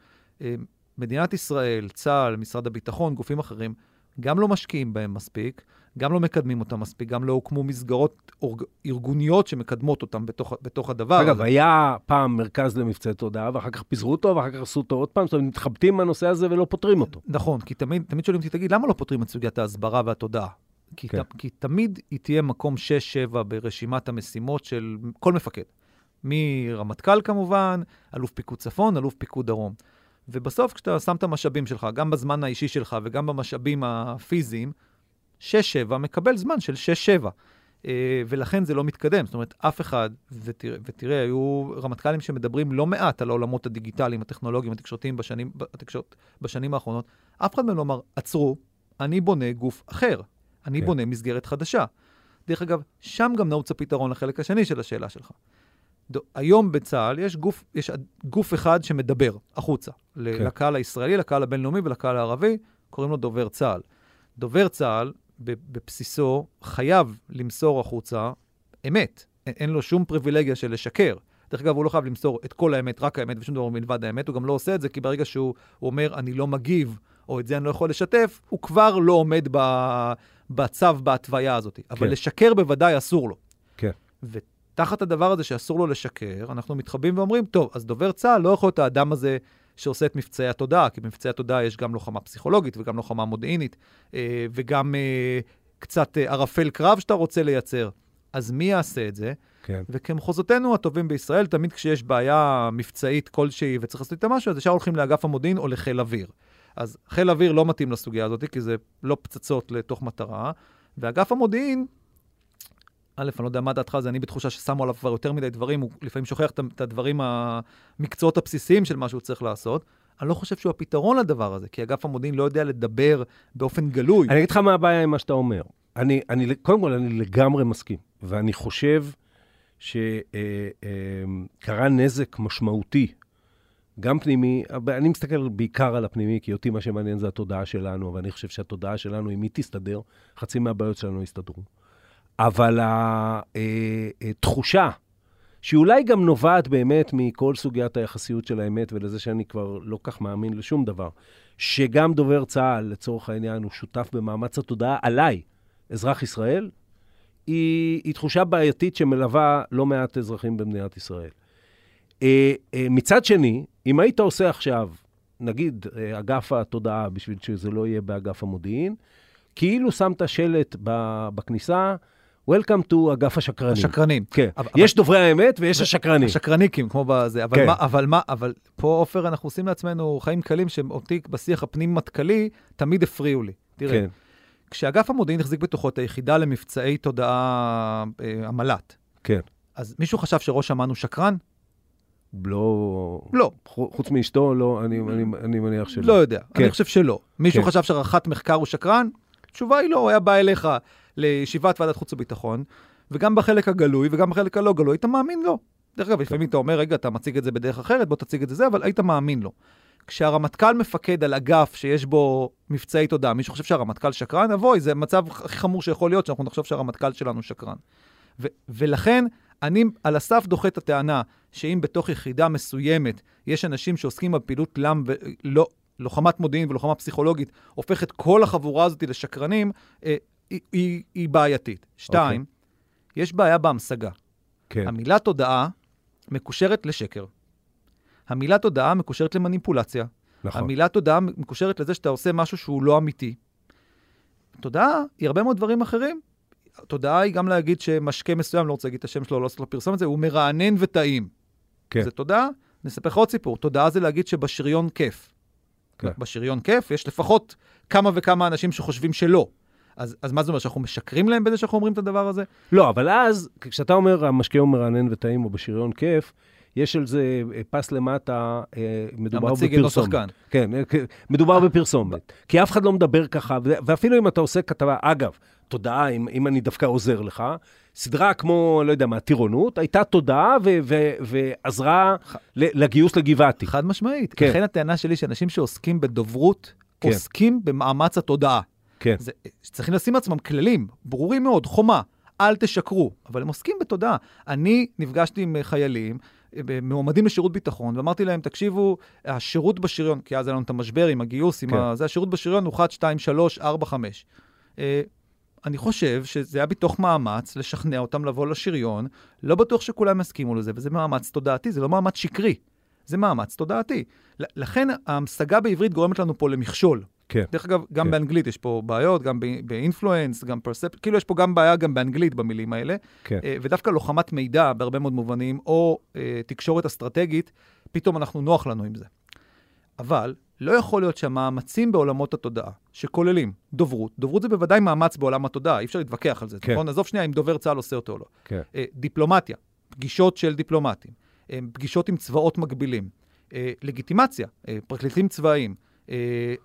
מדינת 0.97 1.33
ישראל, 1.33 1.89
צה"ל, 1.89 2.35
משרד 2.35 2.67
הביטחון, 2.67 3.15
גופים 3.15 3.39
אחרים, 3.39 3.73
גם 4.19 4.39
לא 4.39 4.47
משקיעים 4.47 4.93
בהם 4.93 5.13
מספיק, 5.13 5.61
גם 5.97 6.13
לא 6.13 6.19
מקדמים 6.19 6.59
אותם 6.59 6.79
מספיק, 6.79 7.09
גם 7.09 7.23
לא 7.23 7.33
הוקמו 7.33 7.63
מסגרות 7.63 8.31
ארגוניות 8.85 9.47
שמקדמות 9.47 10.01
אותם 10.01 10.25
בתוך, 10.25 10.53
בתוך 10.61 10.89
הדבר 10.89 11.21
אגב, 11.21 11.35
הזה. 11.35 11.43
היה 11.43 11.97
פעם 12.05 12.37
מרכז 12.37 12.77
למבצעי 12.77 13.13
תודעה, 13.13 13.49
ואחר 13.53 13.69
כך 13.69 13.83
פיזרו 13.83 14.11
אותו, 14.11 14.35
ואחר 14.35 14.51
כך 14.51 14.61
עשו 14.61 14.79
אותו 14.79 14.95
עוד 14.95 15.09
פעם, 15.09 15.25
זאת 15.27 15.33
אומרת, 15.33 15.47
מתחבטים 15.47 15.97
מהנושא 15.97 16.27
הזה 16.27 16.47
ולא 16.49 16.67
פותרים 16.69 17.01
אותו. 17.01 17.21
נכון, 17.27 17.61
כי 17.61 17.73
תמיד, 17.73 18.03
תמיד 18.07 18.25
שואלים 18.25 18.39
אותי, 18.39 18.49
תגיד, 18.49 18.71
למה 18.71 18.87
לא 18.87 18.93
פותרים 18.93 19.21
את 19.21 19.29
סוגיית 19.29 19.57
ההסברה 19.57 20.01
והתודעה? 20.05 20.47
כי, 20.95 21.07
כן. 21.07 21.23
ת, 21.23 21.33
כי 21.37 21.49
תמיד 21.49 21.99
היא 22.11 22.19
תהיה 22.21 22.41
מקום 22.41 22.75
6-7 23.31 23.43
ברשימת 23.43 24.09
המשימות 24.09 24.65
של 24.65 24.97
כל 25.19 25.33
מפקד. 25.33 25.63
מרמטכ"ל 26.23 27.21
כמובן, 27.21 27.81
אלוף 28.15 28.31
פיקוד 28.31 28.57
צפון, 28.57 28.97
אלוף 28.97 29.13
פיקוד 29.17 29.47
דרום. 29.47 29.73
ובסוף, 30.27 30.73
כשאתה 30.73 30.99
שם 30.99 31.15
את 31.15 31.23
המשאבים 31.23 31.65
שלך, 31.65 31.87
גם 31.93 32.09
בזמן 32.09 32.43
האישי 32.43 32.67
שלך 32.67 32.97
וגם 33.03 33.25
במשאבים 33.25 33.83
הפיזיים, 33.83 34.71
6-7 35.39 35.43
מקבל 35.99 36.37
זמן 36.37 36.59
של 36.59 36.73
6-7. 37.21 37.27
אה, 37.85 38.21
ולכן 38.27 38.65
זה 38.65 38.73
לא 38.73 38.83
מתקדם. 38.83 39.25
זאת 39.25 39.33
אומרת, 39.33 39.53
אף 39.57 39.81
אחד, 39.81 40.09
ותראה, 40.31 40.77
ותראה, 40.85 41.21
היו 41.21 41.71
רמטכ"לים 41.83 42.21
שמדברים 42.21 42.71
לא 42.71 42.85
מעט 42.85 43.21
על 43.21 43.29
העולמות 43.29 43.65
הדיגיטליים, 43.65 44.21
הטכנולוגיים, 44.21 44.73
התקשורתיים 44.73 45.17
בשנים, 45.17 45.51
התקשורת, 45.73 46.15
בשנים 46.41 46.73
האחרונות, 46.73 47.05
אף 47.37 47.55
אחד 47.55 47.65
מהם 47.65 47.77
לא 47.77 47.81
אמר, 47.81 47.99
עצרו, 48.15 48.57
אני 48.99 49.21
בונה 49.21 49.51
גוף 49.51 49.83
אחר. 49.87 50.21
אני 50.67 50.79
כן. 50.79 50.85
בונה 50.85 51.05
מסגרת 51.05 51.45
חדשה. 51.45 51.85
דרך 52.47 52.61
אגב, 52.61 52.81
שם 52.99 53.33
גם 53.37 53.49
נעוץ 53.49 53.71
הפתרון 53.71 54.11
לחלק 54.11 54.39
השני 54.39 54.65
של 54.65 54.79
השאלה 54.79 55.09
שלך. 55.09 55.31
היום 56.35 56.71
בצה"ל 56.71 57.19
יש 57.19 57.35
גוף, 57.35 57.63
יש 57.75 57.91
גוף 58.23 58.53
אחד 58.53 58.83
שמדבר 58.83 59.37
החוצה, 59.55 59.91
כן. 59.91 60.21
לקהל 60.21 60.75
הישראלי, 60.75 61.17
לקהל 61.17 61.43
הבינלאומי 61.43 61.79
ולקהל 61.83 62.17
הערבי, 62.17 62.57
קוראים 62.89 63.11
לו 63.11 63.17
דובר 63.17 63.49
צה"ל. 63.49 63.81
דובר 64.37 64.67
צה"ל, 64.67 65.13
בבסיסו, 65.39 66.47
חייב 66.61 67.17
למסור 67.29 67.79
החוצה 67.79 68.31
אמת. 68.87 69.25
אין 69.47 69.69
לו 69.69 69.81
שום 69.81 70.05
פריבילגיה 70.05 70.55
של 70.55 70.71
לשקר. 70.71 71.15
דרך 71.51 71.61
אגב, 71.61 71.75
הוא 71.75 71.83
לא 71.83 71.89
חייב 71.89 72.05
למסור 72.05 72.39
את 72.45 72.53
כל 72.53 72.73
האמת, 72.73 73.01
רק 73.01 73.19
האמת 73.19 73.37
ושום 73.39 73.55
דבר 73.55 73.69
מלבד 73.69 74.05
האמת, 74.05 74.27
הוא 74.27 74.35
גם 74.35 74.45
לא 74.45 74.53
עושה 74.53 74.75
את 74.75 74.81
זה, 74.81 74.89
כי 74.89 75.01
ברגע 75.01 75.25
שהוא 75.25 75.53
אומר, 75.81 76.13
אני 76.15 76.33
לא 76.33 76.47
מגיב, 76.47 76.99
או 77.29 77.39
את 77.39 77.47
זה 77.47 77.57
אני 77.57 77.65
לא 77.65 77.69
יכול 77.69 77.89
לשתף, 77.89 78.41
הוא 78.49 78.59
כבר 78.61 78.99
לא 78.99 79.13
עומד 79.13 79.47
ב... 79.51 79.57
בצו, 80.49 80.93
בהתוויה 80.93 81.55
הזאת. 81.55 81.75
כן. 81.75 81.81
אבל 81.91 82.11
לשקר 82.11 82.53
בוודאי 82.53 82.97
אסור 82.97 83.29
לו. 83.29 83.35
כן. 83.77 83.91
ותחת 84.73 85.01
הדבר 85.01 85.31
הזה 85.31 85.43
שאסור 85.43 85.79
לו 85.79 85.87
לשקר, 85.87 86.45
אנחנו 86.49 86.75
מתחבאים 86.75 87.17
ואומרים, 87.17 87.45
טוב, 87.45 87.69
אז 87.73 87.85
דובר 87.85 88.11
צה"ל 88.11 88.41
לא 88.41 88.49
יכול 88.49 88.67
להיות 88.67 88.79
האדם 88.79 89.11
הזה 89.11 89.37
שעושה 89.77 90.05
את 90.05 90.15
מבצעי 90.15 90.47
התודעה, 90.47 90.89
כי 90.89 91.01
במבצעי 91.01 91.29
התודעה 91.29 91.63
יש 91.63 91.77
גם 91.77 91.93
לוחמה 91.93 92.19
פסיכולוגית 92.19 92.77
וגם 92.77 92.97
לוחמה 92.97 93.25
מודיעינית, 93.25 93.75
אה, 94.13 94.45
וגם 94.51 94.95
אה, 94.95 95.39
קצת 95.79 96.17
אה, 96.17 96.31
ערפל 96.31 96.69
קרב 96.69 96.99
שאתה 96.99 97.13
רוצה 97.13 97.43
לייצר. 97.43 97.89
אז 98.33 98.51
מי 98.51 98.65
יעשה 98.65 99.07
את 99.07 99.15
זה? 99.15 99.33
כן. 99.63 99.83
וכמחוזותינו 99.89 100.73
הטובים 100.73 101.07
בישראל, 101.07 101.45
תמיד 101.45 101.73
כשיש 101.73 102.03
בעיה 102.03 102.69
מבצעית 102.73 103.29
כלשהי 103.29 103.77
וצריך 103.81 104.01
לעשות 104.01 104.19
את 104.19 104.23
המשהו, 104.23 104.51
אז 104.51 104.57
ישר 104.57 104.69
הולכים 104.69 104.95
לאגף 104.95 105.25
המודיעין 105.25 105.57
או 105.57 105.67
לחיל 105.67 105.99
אוויר. 105.99 106.27
אז 106.75 106.97
חיל 107.09 107.29
אוויר 107.29 107.51
לא 107.51 107.65
מתאים 107.65 107.91
לסוגיה 107.91 108.25
הזאת, 108.25 108.43
כי 108.51 108.61
זה 108.61 108.75
לא 109.03 109.17
פצצות 109.21 109.71
לתוך 109.71 110.01
מטרה, 110.01 110.51
ואגף 110.97 111.31
המודיעין, 111.31 111.85
א', 113.17 113.23
אני 113.23 113.43
לא 113.43 113.47
יודע 113.47 113.61
מה 113.61 113.73
דעתך, 113.73 113.97
זה 113.99 114.09
אני 114.09 114.19
בתחושה 114.19 114.49
ששמו 114.49 114.83
עליו 114.83 114.95
כבר 114.95 115.11
יותר 115.11 115.33
מדי 115.33 115.49
דברים, 115.49 115.81
הוא 115.81 115.89
לפעמים 116.01 116.25
שוכח 116.25 116.51
את 116.51 116.81
הדברים, 116.81 117.21
המקצועות 117.21 118.37
הבסיסיים 118.37 118.85
של 118.85 118.95
מה 118.95 119.09
שהוא 119.09 119.21
צריך 119.21 119.43
לעשות. 119.43 119.85
אני 120.21 120.29
לא 120.29 120.33
חושב 120.33 120.57
שהוא 120.57 120.69
הפתרון 120.69 121.17
לדבר 121.17 121.53
הזה, 121.53 121.67
כי 121.67 121.83
אגף 121.83 122.05
המודיעין 122.05 122.35
לא 122.35 122.43
יודע 122.43 122.63
לדבר 122.63 123.23
באופן 123.55 123.89
גלוי. 123.89 124.27
אני 124.29 124.37
אגיד 124.37 124.51
לך 124.51 124.57
מה 124.57 124.73
הבעיה 124.73 125.03
עם 125.03 125.09
מה 125.09 125.19
שאתה 125.19 125.33
אומר. 125.33 125.61
אני, 125.95 126.21
אני, 126.29 126.55
קודם 126.55 126.81
כל, 126.81 126.93
אני 126.93 127.19
לגמרי 127.19 127.63
מסכים, 127.63 127.97
ואני 128.23 128.53
חושב 128.53 129.05
שקרה 129.79 130.03
אה, 131.69 131.83
אה, 131.83 131.89
נזק 131.89 132.39
משמעותי 132.39 133.13
גם 133.99 134.19
פנימי, 134.19 134.63
אני 134.87 135.09
מסתכל 135.09 135.49
בעיקר 135.49 135.95
על 135.95 136.05
הפנימי, 136.05 136.39
כי 136.41 136.53
אותי 136.53 136.69
מה 136.69 136.81
שמעניין 136.81 137.17
זה 137.17 137.27
התודעה 137.27 137.65
שלנו, 137.65 138.13
ואני 138.13 138.31
חושב 138.31 138.47
שהתודעה 138.47 138.97
שלנו, 138.97 139.31
אם 139.31 139.41
היא 139.41 139.49
תסתדר, 139.53 140.01
חצי 140.37 140.59
מהבעיות 140.59 140.97
שלנו 140.97 141.23
יסתדרו. 141.23 141.63
אבל 142.39 142.79
התחושה, 144.21 144.81
אה, 144.81 144.85
אה, 144.85 144.91
שהיא 145.61 145.77
אולי 145.77 146.03
גם 146.03 146.25
נובעת 146.25 146.67
באמת 146.67 147.09
מכל 147.13 147.55
סוגיית 147.55 147.97
היחסיות 147.97 148.47
של 148.47 148.59
האמת, 148.59 148.93
ולזה 148.93 149.19
שאני 149.19 149.45
כבר 149.45 149.77
לא 149.83 149.99
כך 150.03 150.21
מאמין 150.21 150.53
לשום 150.53 150.85
דבר, 150.85 151.09
שגם 151.57 152.13
דובר 152.13 152.45
צה"ל, 152.45 152.85
לצורך 152.85 153.29
העניין, 153.29 153.63
הוא 153.63 153.71
שותף 153.71 154.09
במאמץ 154.13 154.57
התודעה 154.59 154.97
עליי, 155.01 155.41
אזרח 155.89 156.23
ישראל, 156.23 156.69
היא, 157.47 158.01
היא 158.03 158.13
תחושה 158.13 158.43
בעייתית 158.43 158.95
שמלווה 158.95 159.63
לא 159.71 159.85
מעט 159.85 160.17
אזרחים 160.17 160.57
במדינת 160.57 160.97
ישראל. 160.97 161.29
אה, 162.21 162.53
מצד 162.89 163.25
שני, 163.25 163.65
אם 163.85 163.99
היית 163.99 164.19
עושה 164.19 164.49
עכשיו, 164.49 164.89
נגיד, 165.39 165.85
אגף 166.19 166.51
התודעה, 166.51 167.09
בשביל 167.09 167.37
שזה 167.41 167.71
לא 167.71 167.87
יהיה 167.87 168.01
באגף 168.01 168.43
המודיעין, 168.43 168.95
כאילו 169.55 169.91
שמת 169.91 170.29
שלט 170.29 170.75
בכניסה, 171.35 171.95
Welcome 172.51 172.83
to 172.93 173.13
אגף 173.13 173.37
השקרנים. 173.37 173.73
השקרנים. 173.73 174.25
כן. 174.31 174.49
אבל- 174.57 174.69
יש 174.75 174.95
דוברי 174.95 175.19
האמת 175.19 175.55
ויש 175.59 175.81
השקרנים. 175.81 176.25
השקרניקים, 176.27 176.89
כמו 176.89 177.05
בזה. 177.07 177.43
אבל 177.43 177.57
כן. 177.57 177.65
מה, 177.65 177.75
אבל 177.79 178.05
מה, 178.05 178.21
אבל 178.29 178.53
פה, 178.75 178.87
עופר, 178.87 179.27
אנחנו 179.27 179.47
עושים 179.47 179.67
לעצמנו 179.67 180.19
חיים 180.19 180.41
קלים, 180.41 180.69
שאותי 180.69 181.21
בשיח 181.29 181.63
הפנים-מטכ"לי 181.63 182.49
תמיד 182.75 183.03
הפריעו 183.03 183.43
לי. 183.43 183.51
תראה, 183.75 183.91
כן. 183.91 184.07
כשאגף 184.71 185.09
המודיעין 185.09 185.39
החזיק 185.39 185.59
בתוכו 185.59 185.89
את 185.89 185.97
היחידה 185.97 186.37
למבצעי 186.37 186.97
תודעה, 186.97 188.03
אה, 188.21 188.47
המל"ט, 188.47 188.93
כן. 189.23 189.39
אז 189.75 189.95
מישהו 189.99 190.17
חשב 190.17 190.39
שראש 190.39 190.71
אמ"ן 190.71 190.87
הוא 190.87 190.95
שקרן? 190.95 191.35
לא... 192.45 193.21
לא. 193.33 193.51
חוץ 193.67 194.11
מאשתו, 194.11 194.55
לא, 194.55 194.81
אני, 194.85 194.99
אני, 194.99 195.23
אני 195.43 195.59
מניח 195.59 195.89
שלא. 195.89 196.03
לא 196.07 196.13
יודע, 196.13 196.39
כן. 196.53 196.63
אני 196.63 196.71
חושב 196.71 196.85
שלא. 196.85 197.19
מישהו 197.39 197.61
כן. 197.63 197.67
חשב 197.67 197.83
שרח"ט 197.83 198.27
מחקר 198.27 198.53
הוא 198.53 198.65
שקרן? 198.65 199.07
התשובה 199.49 199.77
היא 199.77 199.89
לא, 199.89 199.97
הוא 199.99 200.09
היה 200.09 200.19
בא 200.19 200.35
אליך 200.35 200.67
לישיבת 201.17 201.81
ועדת 201.81 201.95
חוץ 201.95 202.13
וביטחון, 202.13 202.63
וגם 203.11 203.35
בחלק 203.35 203.67
הגלוי 203.67 204.09
וגם 204.11 204.29
בחלק 204.29 204.57
הלא 204.57 204.73
גלוי, 204.73 204.93
היית 204.93 205.05
מאמין 205.05 205.43
לו. 205.43 205.57
דרך 205.97 206.07
אגב, 206.07 206.21
לפעמים 206.21 206.49
אתה 206.49 206.57
אומר, 206.57 206.79
רגע, 206.79 206.95
אתה 206.95 207.09
מציג 207.09 207.37
את 207.37 207.43
זה 207.43 207.51
בדרך 207.51 207.79
אחרת, 207.79 208.07
בוא 208.07 208.15
תציג 208.15 208.43
את 208.43 208.49
זה 208.49 208.55
זה, 208.55 208.67
אבל 208.67 208.83
היית 208.83 208.99
מאמין 208.99 209.39
לו. 209.39 209.51
כשהרמטכ"ל 210.07 210.73
מפקד 210.75 211.23
על 211.23 211.33
אגף 211.33 211.75
שיש 211.75 212.05
בו 212.05 212.51
מבצעי 212.69 213.07
תודעה, 213.07 213.33
מישהו 213.33 213.51
חושב 213.51 213.63
שהרמטכ"ל 213.63 214.11
שקרן? 214.11 214.51
אבוי, 214.51 214.79
זה 214.79 214.95
מצב 214.95 215.27
הכי 215.27 215.57
חמור 215.57 215.81
שיכול 215.81 216.11
להיות, 216.11 216.25
שאנחנו 216.25 216.43
נחשוב 216.43 216.65
שהרמטכ"ל 216.65 217.13
שלנו 217.13 217.43
שקרן. 217.43 217.75
ו- 218.39 218.47
ולכן, 218.69 219.25
אני 219.63 219.83
על 220.03 220.15
הסף 220.15 220.45
דוחה 220.47 220.67
את 220.67 220.77
הטענה 220.77 221.21
שאם 221.51 221.79
בתוך 221.81 222.09
יחידה 222.09 222.49
מסוימת 222.49 223.21
יש 223.47 223.65
אנשים 223.65 223.97
שעוסקים 223.97 224.31
בפעילות 224.31 224.77
לם 224.77 225.03
ולא... 225.05 225.67
לוחמת 225.99 226.39
מודיעין 226.39 226.69
ולוחמה 226.69 226.95
פסיכולוגית 226.95 227.51
הופך 227.75 228.03
את 228.03 228.11
כל 228.11 228.43
החבורה 228.43 228.85
הזאת 228.85 229.03
לשקרנים, 229.03 229.71
אה, 230.05 230.15
היא, 230.53 230.61
היא, 230.71 231.03
היא 231.15 231.29
בעייתית. 231.29 231.85
שתיים, 231.97 232.45
יש 233.15 233.33
בעיה 233.33 233.57
בהמשגה. 233.57 234.09
כן. 234.69 234.87
המילה 234.87 235.19
תודעה 235.19 235.67
מקושרת 236.31 236.85
לשקר. 236.85 237.25
המילה 238.27 238.57
תודעה 238.57 238.93
מקושרת 238.93 239.35
למניפולציה. 239.35 240.05
נכון. 240.43 240.61
המילה 240.61 240.87
תודעה 240.87 241.19
מקושרת 241.19 241.79
לזה 241.79 241.93
שאתה 241.93 242.09
עושה 242.09 242.31
משהו 242.31 242.57
שהוא 242.57 242.83
לא 242.83 242.97
אמיתי. 242.97 243.35
תודעה 244.59 245.01
היא 245.17 245.27
הרבה 245.27 245.43
מאוד 245.43 245.57
דברים 245.57 245.81
אחרים. 245.81 246.21
תודעה 246.87 247.19
היא 247.19 247.33
גם 247.33 247.47
להגיד 247.47 247.81
שמשקה 247.81 248.35
מסוים, 248.35 248.67
לא 248.67 248.71
רוצה 248.71 248.87
להגיד 248.87 248.97
את 248.97 249.03
השם 249.03 249.23
שלו, 249.23 249.37
לא 249.37 249.43
לעשות 249.43 249.59
לו 249.59 249.69
פרסומת, 249.69 249.99
זה 249.99 250.05
הוא 250.05 250.19
מרענן 250.19 250.75
וטעים. 250.77 251.27
כן. 251.89 252.03
זה 252.03 252.11
תודעה. 252.11 252.47
נספר 252.83 253.09
לך 253.09 253.17
עוד 253.17 253.29
סיפור. 253.29 253.57
תודעה 253.57 253.89
זה 253.89 253.99
להגיד 253.99 254.27
שבשריון 254.27 254.89
כיף. 254.89 255.29
כן. 255.97 256.09
בשריון 256.17 256.59
כיף 256.59 256.91
יש 256.91 257.07
לפחות 257.07 257.55
כמה 257.89 258.09
וכמה 258.13 258.47
אנשים 258.47 258.71
שחושבים 258.71 259.13
שלא. 259.13 259.47
אז, 259.97 260.15
אז 260.21 260.31
מה 260.31 260.43
זה 260.43 260.51
אומר, 260.51 260.59
שאנחנו 260.59 260.81
משקרים 260.81 261.29
להם 261.29 261.43
בזה 261.43 261.57
שאנחנו 261.57 261.75
אומרים 261.75 261.93
את 261.93 261.97
הדבר 261.97 262.27
הזה? 262.27 262.43
לא, 262.71 262.89
אבל 262.89 263.09
אז, 263.09 263.49
כשאתה 263.61 263.93
אומר 263.93 264.25
המשקה 264.25 264.59
הוא 264.59 264.67
מרענן 264.67 265.07
וטעים 265.11 265.45
או 265.45 265.49
בשריון 265.49 265.91
כיף, 265.91 266.33
יש 266.75 266.95
על 266.95 267.05
זה 267.05 267.43
אה, 267.55 267.61
פס 267.69 267.91
למטה, 267.91 268.61
אה, 268.77 268.81
מדובר 269.17 269.49
המציג 269.49 269.71
אינו 269.73 269.87
בפרסומת. 269.87 270.05
שחקן. 270.05 270.25
כן, 270.49 270.73
אה, 270.73 270.81
מדובר 271.29 271.59
בפרסומת. 271.59 272.33
כי 272.47 272.63
אף 272.63 272.71
אחד 272.71 272.85
לא 272.85 272.91
מדבר 272.93 273.27
ככה, 273.27 273.57
ואפילו 273.63 274.17
אם 274.17 274.27
אתה 274.27 274.41
עושה 274.41 274.61
כתבה, 274.61 274.95
אגב, 275.01 275.31
תודעה, 275.67 276.07
אם, 276.07 276.27
אם 276.29 276.47
אני 276.47 276.61
דווקא 276.61 276.85
עוזר 276.85 277.21
לך, 277.21 277.43
סדרה 277.95 278.33
כמו, 278.33 278.81
לא 278.85 278.91
יודע 278.91 279.05
מה, 279.05 279.19
טירונות, 279.19 279.77
הייתה 279.77 280.03
תודעה 280.03 280.57
ו- 280.63 280.79
ו- 280.83 281.13
ועזרה 281.19 282.15
ל- 282.55 282.83
לגיוס 282.83 283.15
לגבעתי. 283.15 283.67
חד 283.67 283.85
משמעית. 283.85 284.33
כן. 284.33 284.49
לכן 284.49 284.63
הטענה 284.63 284.97
שלי 284.97 285.15
שאנשים 285.15 285.49
שעוסקים 285.49 286.01
בדוברות, 286.01 286.73
כן. 287.01 287.09
עוסקים 287.09 287.59
במאמץ 287.63 288.17
התודעה. 288.17 288.61
כן, 289.03 289.15
זה, 289.19 289.31
צריכים 289.61 289.93
לשים 289.93 290.13
לעצמם 290.13 290.37
כללים 290.37 290.87
ברורים 291.05 291.43
מאוד, 291.43 291.65
חומה, 291.65 292.01
אל 292.41 292.55
תשקרו, 292.55 293.11
אבל 293.29 293.41
הם 293.41 293.47
עוסקים 293.47 293.77
בתודעה. 293.81 294.17
אני 294.47 294.87
נפגשתי 294.99 295.41
עם 295.41 295.55
אה, 295.55 295.63
חיילים, 295.63 296.17
אה, 296.55 296.61
מועמדים 296.81 297.25
לשירות 297.25 297.51
ביטחון, 297.51 297.97
ואמרתי 297.97 298.25
להם, 298.25 298.41
תקשיבו, 298.41 298.97
השירות 299.25 299.79
בשריון, 299.79 300.21
כי 300.21 300.37
אז 300.37 300.47
היה 300.47 300.53
לנו 300.53 300.63
את 300.63 300.69
המשבר 300.69 301.07
עם 301.07 301.21
הגיוס, 301.21 301.63
עם 301.63 301.69
כן. 301.69 301.77
ה... 301.77 301.95
זה 301.95 302.05
השירות 302.05 302.29
בשריון 302.29 302.65
הוא 302.65 302.73
1, 302.73 302.91
2, 302.91 303.19
3, 303.19 303.59
4, 303.59 303.85
5. 303.85 304.25
אה, 304.79 305.01
אני 305.65 305.77
חושב 305.77 306.23
שזה 306.25 306.57
היה 306.57 306.65
מתוך 306.69 306.99
מאמץ 306.99 307.55
לשכנע 307.55 307.97
אותם 307.97 308.25
לבוא 308.25 308.47
לשריון, 308.47 309.07
לא 309.43 309.55
בטוח 309.55 309.81
שכולם 309.81 310.21
יסכימו 310.21 310.55
לזה, 310.55 310.71
וזה 310.75 310.89
מאמץ 310.89 311.29
תודעתי, 311.29 311.71
זה 311.71 311.81
לא 311.81 311.89
מאמץ 311.89 312.17
שקרי, 312.17 312.55
זה 313.05 313.17
מאמץ 313.17 313.55
תודעתי. 313.55 314.03
לכן 314.39 314.87
ההמשגה 315.07 315.59
בעברית 315.59 315.93
גורמת 315.93 316.19
לנו 316.19 316.37
פה 316.37 316.49
למכשול. 316.49 317.03
כן. 317.29 317.43
דרך 317.51 317.65
אגב, 317.65 317.81
גם 317.93 318.05
כן. 318.05 318.11
באנגלית 318.11 318.47
יש 318.47 318.57
פה 318.57 318.81
בעיות, 318.85 319.23
גם 319.23 319.39
באינפלואנס, 319.65 320.43
גם 320.43 320.59
פרספט, 320.59 320.99
כאילו 321.01 321.17
יש 321.17 321.23
פה 321.23 321.35
גם 321.35 321.55
בעיה 321.55 321.75
גם 321.75 321.93
באנגלית 321.93 322.35
במילים 322.35 322.73
האלה. 322.73 322.95
כן. 323.23 323.39
אה, 323.43 323.57
ודווקא 323.61 323.89
לוחמת 323.89 324.33
מידע 324.33 324.73
בהרבה 324.73 324.99
מאוד 324.99 325.13
מובנים, 325.13 325.59
או 325.65 325.99
אה, 326.15 326.41
תקשורת 326.47 326.85
אסטרטגית, 326.85 327.51
פתאום 327.91 328.17
אנחנו 328.17 328.41
נוח 328.41 328.67
לנו 328.67 328.83
עם 328.83 328.95
זה. 328.95 329.05
אבל 329.99 330.35
לא 330.61 330.71
יכול 330.71 331.01
להיות 331.01 331.17
שהמאמצים 331.17 331.91
בעולמות 331.91 332.33
התודעה, 332.33 332.71
שכוללים 332.91 333.53
דוברות, 333.73 334.11
דוברות 334.19 334.41
זה 334.41 334.49
בוודאי 334.49 334.79
מאמץ 334.79 335.17
בעולם 335.17 335.45
התודעה, 335.45 335.79
אי 335.79 335.85
אפשר 335.85 335.99
להתווכח 335.99 336.41
על 336.41 336.49
זה. 336.49 336.57
כן. 336.61 336.73
נכון? 336.73 336.89
עזוב 336.89 337.07
שנייה 337.07 337.25
אם 337.25 337.31
דובר 337.31 337.57
צה"ל 337.57 337.77
עושה 337.77 337.95
אותו 337.95 338.13
או 338.13 338.17
לא. 338.17 338.25
כן. 338.45 338.61
אה, 338.75 338.85
דיפלומטיה, 338.93 339.55
פגישות 339.89 340.37
של 340.37 340.55
דיפלומטים, 340.55 341.11
אה, 341.51 341.59
פגישות 341.73 342.09
עם 342.09 342.17
צבאות 342.17 342.57
מקבילים, 342.57 343.09
אה, 343.53 343.71
לגיטימציה, 343.83 344.47
אה, 344.67 344.77
פרקליטים 344.87 345.27
צבאיים, 345.27 345.75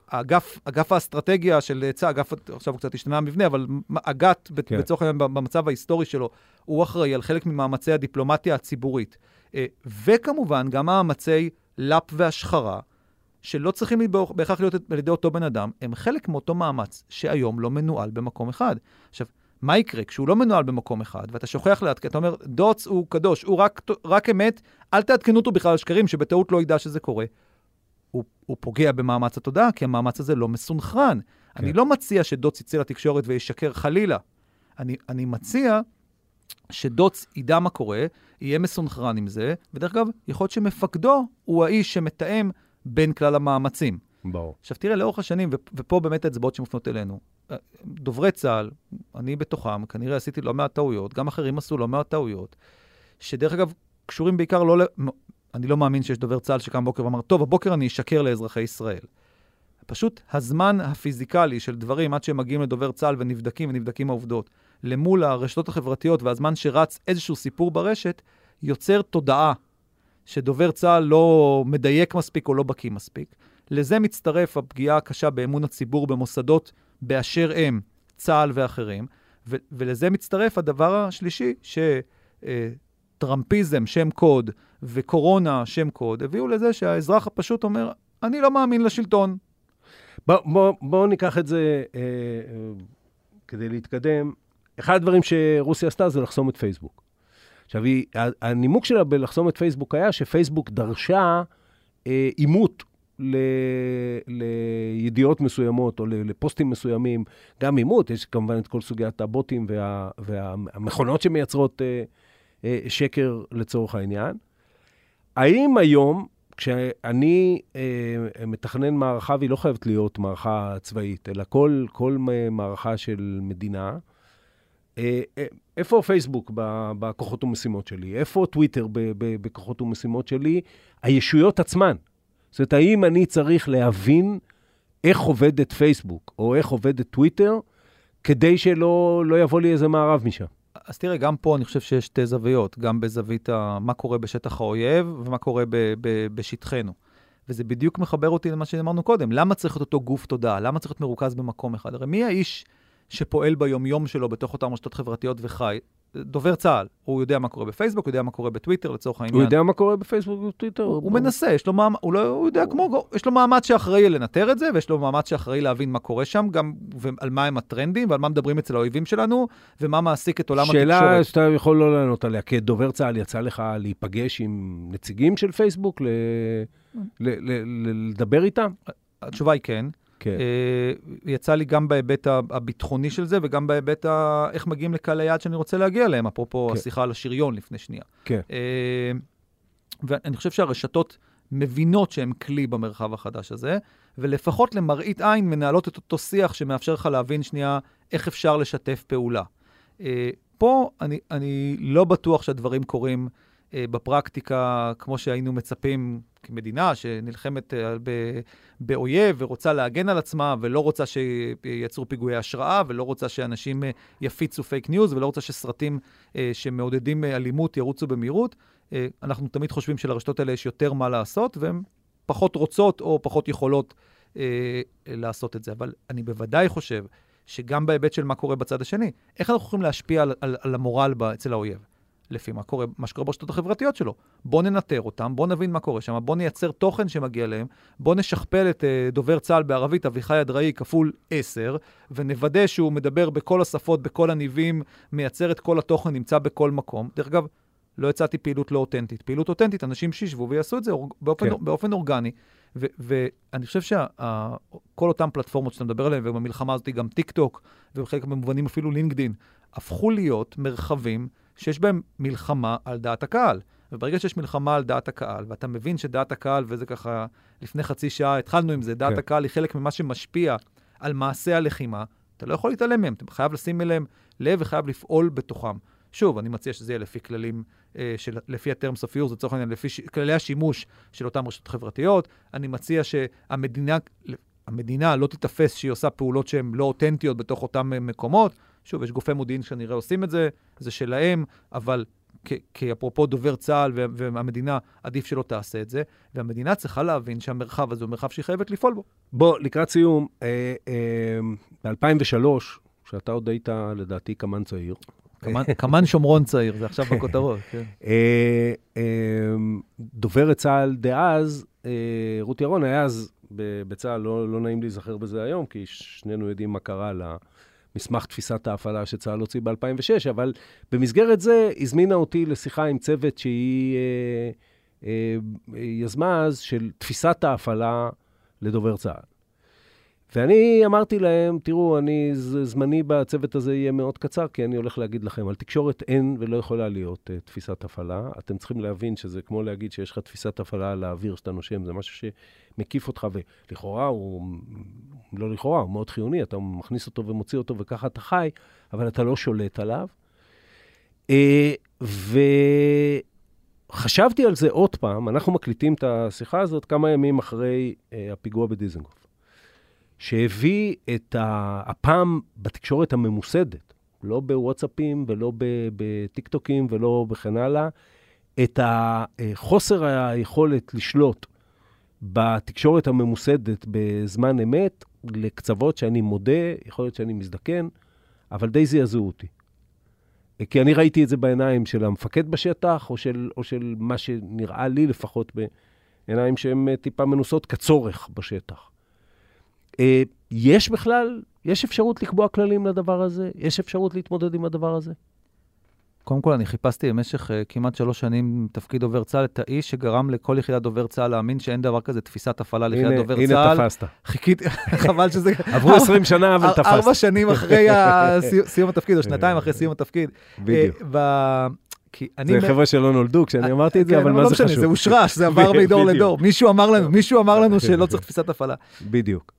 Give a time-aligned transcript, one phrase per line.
[0.06, 3.66] אגף, אגף האסטרטגיה של צה"ל, אגף, עכשיו הוא קצת השתנה המבנה, אבל
[4.02, 4.78] אג"ת, כן.
[4.78, 6.30] בצורך העניין, במצב ההיסטורי שלו,
[6.64, 9.18] הוא אחראי על חלק ממאמצי הדיפלומטיה הציבורית.
[9.54, 9.66] אה,
[10.04, 12.80] וכמובן, גם מאמצי לאפ והשחרה,
[13.42, 17.70] שלא צריכים בהכרח להיות על ידי אותו בן אדם, הם חלק מאותו מאמץ שהיום לא
[17.70, 18.76] מנוהל במקום אחד.
[19.10, 19.26] עכשיו,
[19.62, 23.42] מה יקרה כשהוא לא מנוהל במקום אחד, ואתה שוכח לעדכן, אתה אומר, דוץ הוא קדוש,
[23.42, 24.60] הוא רק, רק אמת,
[24.94, 27.24] אל תעדכנו אותו בכלל על שקרים, שבטעות לא ידע שזה קורה.
[28.10, 31.18] הוא, הוא פוגע במאמץ התודעה, כי המאמץ הזה לא מסונכרן.
[31.20, 31.64] כן.
[31.64, 34.16] אני לא מציע שדוץ יצא לתקשורת וישקר חלילה.
[34.78, 35.80] אני, אני מציע
[36.70, 38.06] שדוץ ידע מה קורה,
[38.40, 42.50] יהיה מסונכרן עם זה, ודרך אגב, יכול להיות שמפקדו הוא האיש שמתאם
[42.84, 43.98] בין כלל המאמצים.
[44.24, 44.56] ברור.
[44.60, 48.70] עכשיו תראה, לאורך השנים, ופה באמת האצבעות שמופנות אלינו, אה, דוברי צה"ל,
[49.14, 52.56] אני בתוכם, כנראה עשיתי לא מעט טעויות, גם אחרים עשו לא מעט טעויות,
[53.20, 53.72] שדרך אגב,
[54.06, 54.84] קשורים בעיקר לא.
[55.54, 59.00] אני לא מאמין שיש דובר צה"ל שקם בוקר ואמר, טוב, הבוקר אני אשקר לאזרחי ישראל.
[59.86, 64.50] פשוט הזמן הפיזיקלי של דברים עד שהם מגיעים לדובר צה"ל ונבדקים ונבדקים העובדות,
[64.84, 68.22] למול הרשתות החברתיות והזמן שרץ איזשהו סיפור ברשת,
[68.62, 69.52] יוצר תודעה
[70.24, 73.34] שדובר צה"ל לא מדייק מספיק או לא בקיא מספיק.
[73.70, 77.80] לזה מצטרף הפגיעה הקשה באמון הציבור במוסדות באשר הם,
[78.16, 79.06] צה"ל ואחרים,
[79.46, 81.54] ו- ולזה מצטרף הדבר השלישי,
[83.18, 84.50] שטראמפיזם, שם קוד,
[84.82, 89.36] וקורונה, שם קוד, הביאו לזה שהאזרח הפשוט אומר, אני לא מאמין לשלטון.
[90.26, 92.84] בואו בוא, בוא ניקח את זה אה, אה,
[93.48, 94.32] כדי להתקדם.
[94.80, 97.02] אחד הדברים שרוסיה עשתה זה לחסום את פייסבוק.
[97.64, 98.04] עכשיו, היא,
[98.42, 101.42] הנימוק שלה בלחסום את פייסבוק היה שפייסבוק דרשה
[102.06, 102.84] אה, עימות
[103.18, 103.36] ל,
[104.26, 107.24] לידיעות מסוימות או לפוסטים מסוימים,
[107.60, 112.02] גם עימות, יש כמובן את כל סוגיית הבוטים וה, והמכונות שמייצרות אה,
[112.64, 114.36] אה, שקר לצורך העניין.
[115.38, 116.26] האם היום,
[116.56, 122.16] כשאני אה, מתכנן מערכה, והיא לא חייבת להיות מערכה צבאית, אלא כל, כל
[122.50, 123.98] מערכה של מדינה,
[124.98, 125.44] אה, אה,
[125.76, 126.50] איפה פייסבוק
[126.98, 128.18] בכוחות ומשימות שלי?
[128.18, 128.86] איפה טוויטר
[129.18, 130.60] בכוחות ומשימות שלי?
[131.02, 131.96] הישויות עצמן.
[132.50, 134.38] זאת אומרת, האם אני צריך להבין
[135.04, 137.58] איך עובדת פייסבוק, או איך עובדת טוויטר,
[138.24, 140.57] כדי שלא לא יבוא לי איזה מערב משם?
[140.86, 143.78] אז תראה, גם פה אני חושב שיש שתי זוויות, גם בזווית ה...
[143.80, 145.76] מה קורה בשטח האויב ומה קורה ב...
[146.00, 146.26] ב...
[146.34, 146.92] בשטחנו.
[147.48, 150.60] וזה בדיוק מחבר אותי למה שאמרנו קודם, למה צריך את אותו גוף תודעה?
[150.60, 151.94] למה צריך להיות מרוכז במקום אחד?
[151.94, 152.64] הרי מי האיש
[153.08, 155.78] שפועל ביומיום שלו בתוך אותן רשתות חברתיות וחי?
[156.16, 159.34] דובר צה"ל, הוא יודע מה קורה בפייסבוק, הוא יודע מה קורה בטוויטר, לצורך העניין.
[159.34, 160.82] הוא יודע מה קורה בפייסבוק ובטוויטר?
[160.82, 164.08] הוא, הוא מנסה, יש לו מאמץ, הוא, לא, הוא יודע כמו, יש לו מאמץ שאחראי
[164.08, 167.56] לנטר את זה, ויש לו מאמץ שאחראי להבין מה קורה שם, גם ועל מה הם
[167.56, 169.48] הטרנדים, ועל מה מדברים אצל האויבים שלנו,
[169.80, 171.12] ומה מעסיק את עולם שאלה התקשורת.
[171.12, 176.00] שאלה שאתה יכול לא לענות עליה, כדובר צה"ל יצא לך להיפגש עם נציגים של פייסבוק,
[176.00, 176.06] ל...
[177.20, 177.28] ל...
[177.28, 177.62] ל...
[177.64, 178.10] ל...
[178.10, 178.70] לדבר איתם?
[179.22, 179.86] התשובה היא כן.
[180.20, 180.36] כן.
[180.40, 180.92] אה,
[181.26, 184.46] יצא לי גם בהיבט הביטחוני של זה, וגם בהיבט ה...
[184.52, 186.74] איך מגיעים לקהל היעד שאני רוצה להגיע אליהם, אפרופו כן.
[186.76, 188.02] השיחה על השריון לפני שנייה.
[188.24, 188.40] כן.
[188.50, 189.12] אה,
[190.02, 191.18] ואני חושב שהרשתות
[191.52, 193.78] מבינות שהן כלי במרחב החדש הזה,
[194.18, 197.78] ולפחות למראית עין מנהלות את אותו שיח שמאפשר לך להבין שנייה
[198.12, 199.42] איך אפשר לשתף פעולה.
[200.00, 203.28] אה, פה אני, אני לא בטוח שהדברים קורים
[203.72, 207.96] בפרקטיקה כמו שהיינו מצפים כמדינה שנלחמת אה,
[208.80, 214.62] באויב ורוצה להגן על עצמה ולא רוצה שייצרו פיגועי השראה ולא רוצה שאנשים אה, יפיצו
[214.62, 215.98] פייק ניוז ולא רוצה שסרטים
[216.36, 218.56] אה, שמעודדים אלימות ירוצו במהירות.
[219.22, 221.82] אנחנו תמיד חושבים שלרשתות האלה יש יותר מה לעשות והן
[222.26, 223.94] פחות רוצות או פחות יכולות
[225.06, 225.72] לעשות את זה.
[225.72, 227.04] אבל אני בוודאי חושב
[227.46, 231.14] שגם בהיבט של מה קורה בצד השני, איך אנחנו יכולים להשפיע על, על, על המורל
[231.34, 231.87] אצל האויב?
[232.30, 234.14] לפי מה, קורה, מה שקורה ברשתות החברתיות שלו.
[234.44, 237.66] בואו ננטר אותם, בואו נבין מה קורה שם, בואו נייצר תוכן שמגיע אליהם,
[238.00, 241.76] בואו נשכפל את uh, דובר צה"ל בערבית, אביחי אדראי, כפול 10,
[242.10, 247.08] ונוודא שהוא מדבר בכל השפות, בכל הניבים, מייצר את כל התוכן, נמצא בכל מקום.
[247.16, 247.46] דרך אגב,
[247.98, 249.22] לא הצעתי פעילות לא אותנטית.
[249.22, 251.64] פעילות אותנטית, אנשים שישבו ויעשו את זה אור, באופן, כן.
[251.64, 252.30] באופן אורגני.
[252.76, 257.62] ו- ואני חושב שכל אותן פלטפורמות שאתה מדבר עליהן, ובמלחמה הזאת גם טיק טוק,
[257.94, 259.32] ובחלק מהמובנים אפילו לינקדין,
[259.74, 263.60] הפכו להיות מרחבים שיש בהם מלחמה על דעת הקהל.
[263.92, 267.26] וברגע שיש מלחמה על דעת הקהל, ואתה מבין שדעת הקהל, וזה ככה,
[267.62, 269.18] לפני חצי שעה התחלנו עם זה, דעת כן.
[269.18, 270.56] הקהל היא חלק ממה שמשפיע
[271.00, 272.04] על מעשה הלחימה,
[272.36, 274.04] אתה לא יכול להתעלם מהם, אתה חייב לשים אליהם
[274.40, 275.76] לב וחייב לפעול בתוכם.
[276.12, 277.62] שוב, אני מציע שזה יהיה לפי כללים,
[277.98, 281.68] אה, של, לפי ה-terms of use, לצורך העניין, לפי ש, כללי השימוש של אותן רשתות
[281.68, 282.28] חברתיות.
[282.54, 283.98] אני מציע שהמדינה
[284.66, 288.52] המדינה לא תיתפס שהיא עושה פעולות שהן לא אותנטיות בתוך אותם אה, מקומות.
[288.84, 290.48] שוב, יש גופי מודיעין שכנראה עושים את זה,
[290.78, 292.04] זה שלהם, אבל
[292.74, 296.02] כאפרופו דובר צה"ל וה- והמדינה, עדיף שלא תעשה את זה.
[296.34, 299.04] והמדינה צריכה להבין שהמרחב הזה הוא מרחב שהיא חייבת לפעול בו.
[299.32, 301.38] בוא, לקראת סיום, אה, אה,
[301.92, 302.46] ב-2003,
[303.04, 304.94] כשאתה עוד היית, לדעתי, קמ"ן צעיר,
[305.40, 307.82] כמן- כמן שומרון צעיר, זה עכשיו בכותרות, כן.
[308.04, 309.02] אה, אה,
[310.00, 311.90] דוברת צה"ל דאז, אה,
[312.40, 313.32] רות ירון, היה אז
[313.88, 317.12] בצה"ל, לא, לא נעים להיזכר בזה היום, כי שנינו יודעים מה קרה
[317.94, 320.52] למסמך תפיסת ההפעלה שצה"ל הוציא ב-2006, אבל
[320.92, 324.50] במסגרת זה הזמינה אותי לשיחה עם צוות שהיא אה,
[325.04, 325.36] אה,
[325.76, 328.08] יזמה אז של תפיסת ההפעלה
[328.62, 329.37] לדובר צה"ל.
[330.36, 332.30] ואני אמרתי להם, תראו, אני,
[332.62, 336.56] זמני בצוות הזה יהיה מאוד קצר, כי אני הולך להגיד לכם, על תקשורת אין ולא
[336.56, 338.30] יכולה להיות uh, תפיסת הפעלה.
[338.38, 341.92] אתם צריכים להבין שזה כמו להגיד שיש לך תפיסת הפעלה על האוויר שאתה נושם, זה
[341.92, 342.30] משהו
[342.78, 343.26] שמקיף אותך,
[343.70, 344.42] ולכאורה הוא,
[345.32, 348.50] לא לכאורה, הוא מאוד חיוני, אתה מכניס אותו ומוציא אותו וככה אתה חי,
[348.92, 350.08] אבל אתה לא שולט עליו.
[351.30, 351.34] Uh,
[353.92, 358.66] וחשבתי על זה עוד פעם, אנחנו מקליטים את השיחה הזאת כמה ימים אחרי uh, הפיגוע
[358.66, 359.27] בדיזנגוף.
[360.18, 361.82] שהביא את ה...
[361.86, 365.52] הפעם בתקשורת הממוסדת, לא בוואטסאפים ולא
[365.96, 367.88] בטיקטוקים ולא בכן הלאה,
[368.64, 371.46] את החוסר היכולת לשלוט
[372.22, 376.52] בתקשורת הממוסדת בזמן אמת לקצוות שאני מודה,
[376.86, 377.88] יכול להיות שאני מזדקן,
[378.52, 379.46] אבל די זעזעו אותי.
[380.70, 384.88] כי אני ראיתי את זה בעיניים של המפקד בשטח, או של, או של מה שנראה
[384.88, 385.52] לי לפחות
[386.28, 388.90] בעיניים שהן אה, טיפה מנוסות כצורך בשטח.
[390.00, 393.50] אה, יש בכלל, יש אפשרות לקבוע כללים לדבר הזה?
[393.54, 395.12] יש אפשרות להתמודד עם הדבר הזה?
[396.24, 400.30] קודם כל, אני חיפשתי במשך uh, כמעט שלוש שנים תפקיד דובר צה"ל את האיש שגרם
[400.30, 403.76] לכל יחידת דובר צה"ל להאמין שאין דבר כזה תפיסת הפעלה ליחידת הנה, דובר הנה צה"ל.
[403.76, 404.04] תפסת.
[404.24, 404.70] חיכיתי,
[405.06, 405.52] חבל שזה...
[405.72, 406.86] עברו 20 שנה, אבל תפסת.
[406.86, 407.86] ארבע שנים אחרי
[408.66, 410.30] סיום התפקיד, או שנתיים אחרי סיום התפקיד.
[410.58, 410.96] בדיוק.
[411.02, 411.66] אה, ב-
[412.12, 412.60] כי אני...
[412.60, 414.80] זה חבר'ה שלא נולדו כשאני אמרתי את זה, כן, אבל מה לא זה משנה, חשוב?
[414.80, 416.16] זה הושרש, זה עבר מדור בדיוק.
[416.16, 416.38] לדור.
[416.40, 418.74] מישהו אמר לנו, מישהו אמר לנו שלא צריך תפיסת הפעלה.
[419.02, 419.52] בדיוק.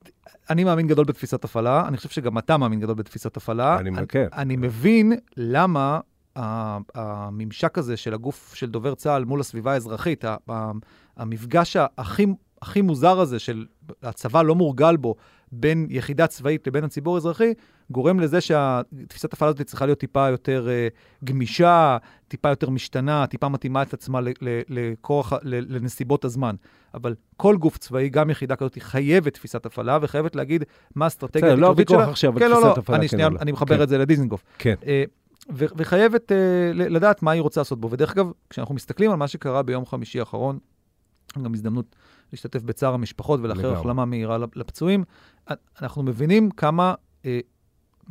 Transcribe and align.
אני 0.50 0.64
מאמין 0.64 0.88
גדול 0.88 1.06
בתפיסת 1.06 1.44
הפעלה, 1.44 1.88
אני 1.88 1.98
חושב 1.98 2.10
שגם 2.10 2.38
אתה 2.38 2.58
מאמין 2.58 2.80
גדול 2.80 2.96
בתפיסת 2.96 3.38
הפעלה. 3.38 3.80
אני 3.80 3.90
מכיר. 3.90 4.22
אני, 4.22 4.30
אני 4.34 4.56
מבין 4.56 5.14
למה 5.38 6.00
הממשק 6.96 7.78
הזה 7.78 7.98
של 7.98 8.14
הגוף 8.14 8.54
של 8.56 8.70
דובר 8.70 8.96
צה"ל 8.96 9.26
מול 9.26 9.40
הסביבה 9.40 9.74
האזרחית, 9.74 10.26
המפגש 11.18 11.78
הכי, 11.98 12.26
הכי 12.62 12.82
מוזר 12.82 13.20
הזה 13.20 13.40
של 13.40 13.66
הצבא 14.04 14.42
לא 14.42 14.56
מורגל 14.56 14.98
בו 14.98 15.16
בין 15.52 15.88
יחידה 15.90 16.28
צבאית 16.28 16.68
לבין 16.68 16.84
הציבור 16.84 17.16
האזרחי, 17.16 17.54
גורם 17.92 18.20
לזה 18.20 18.40
שתפיסת 18.42 19.34
הפעלה 19.34 19.50
הזאת 19.50 19.62
צריכה 19.62 19.86
להיות 19.86 20.00
טיפה 20.00 20.30
יותר 20.30 20.68
uh, 20.68 21.26
גמישה, 21.26 21.98
טיפה 22.28 22.50
יותר 22.50 22.70
משתנה, 22.70 23.28
טיפה 23.28 23.50
מתאימה 23.50 23.82
את 23.82 23.94
עצמה 23.94 24.22
ל- 24.22 24.30
ל- 24.42 24.62
לכורח, 24.70 25.34
ל- 25.34 25.76
לנסיבות 25.76 26.26
הזמן. 26.26 26.56
אבל 26.94 27.16
כל 27.38 27.58
גוף 27.58 27.78
צבאי, 27.78 28.10
גם 28.10 28.30
יחידה 28.30 28.56
כזאת, 28.56 28.76
היא 28.76 28.84
חייבת 28.84 29.34
תפיסת 29.34 29.66
הפעלה 29.66 30.00
וחייבת 30.02 30.36
להגיד 30.36 30.64
מה 30.96 31.06
האסטרטגיה 31.06 31.56
לא 31.56 31.72
התקשורתית 31.72 31.90
הוויכוח 31.90 32.06
שלה. 32.06 32.12
עכשיו 32.12 32.34
על 32.34 32.40
כן, 32.40 32.50
לא, 32.50 32.56
תפיסת 32.56 32.66
לא, 32.78 32.82
הפעלה, 32.82 33.00
אני 33.00 33.08
כן 33.08 33.12
שנייה, 33.12 33.30
לא. 33.30 33.40
אני 33.40 33.52
מחבר 33.52 33.78
כן. 33.78 33.84
את 33.84 33.90
זה 33.90 33.98
לדיזנגוף. 33.98 34.44
כן. 34.58 34.76
ו- 35.54 35.66
וחייבת 35.78 36.32
ל- 36.74 36.96
לדעת 36.96 37.24
מה 37.24 37.32
היא 37.32 37.42
רוצה 37.42 37.60
לעשות 37.62 37.80
בו. 37.82 37.92
ודרך 37.92 38.12
אגב, 38.12 38.32
כשאנחנו 38.50 38.76
מסתכלים 38.76 39.12
על 39.12 39.18
מה 39.18 39.28
שקרה 39.28 39.64
ביום 39.64 39.86
חמישי 39.86 40.20
האחרון, 40.20 40.60
גם 41.44 41.54
הזדמנות 41.54 41.96
להשתתף 42.34 42.62
בצער 42.62 42.94
המשפחות 42.94 43.40
ולאחר. 43.44 43.74
החלמה 43.74 44.06
מהירה 44.06 44.38
לפצועים, 44.56 45.04
אנחנו 45.82 46.04
מבינים 46.04 46.52
כמה, 46.52 46.94
אה, 47.26 47.40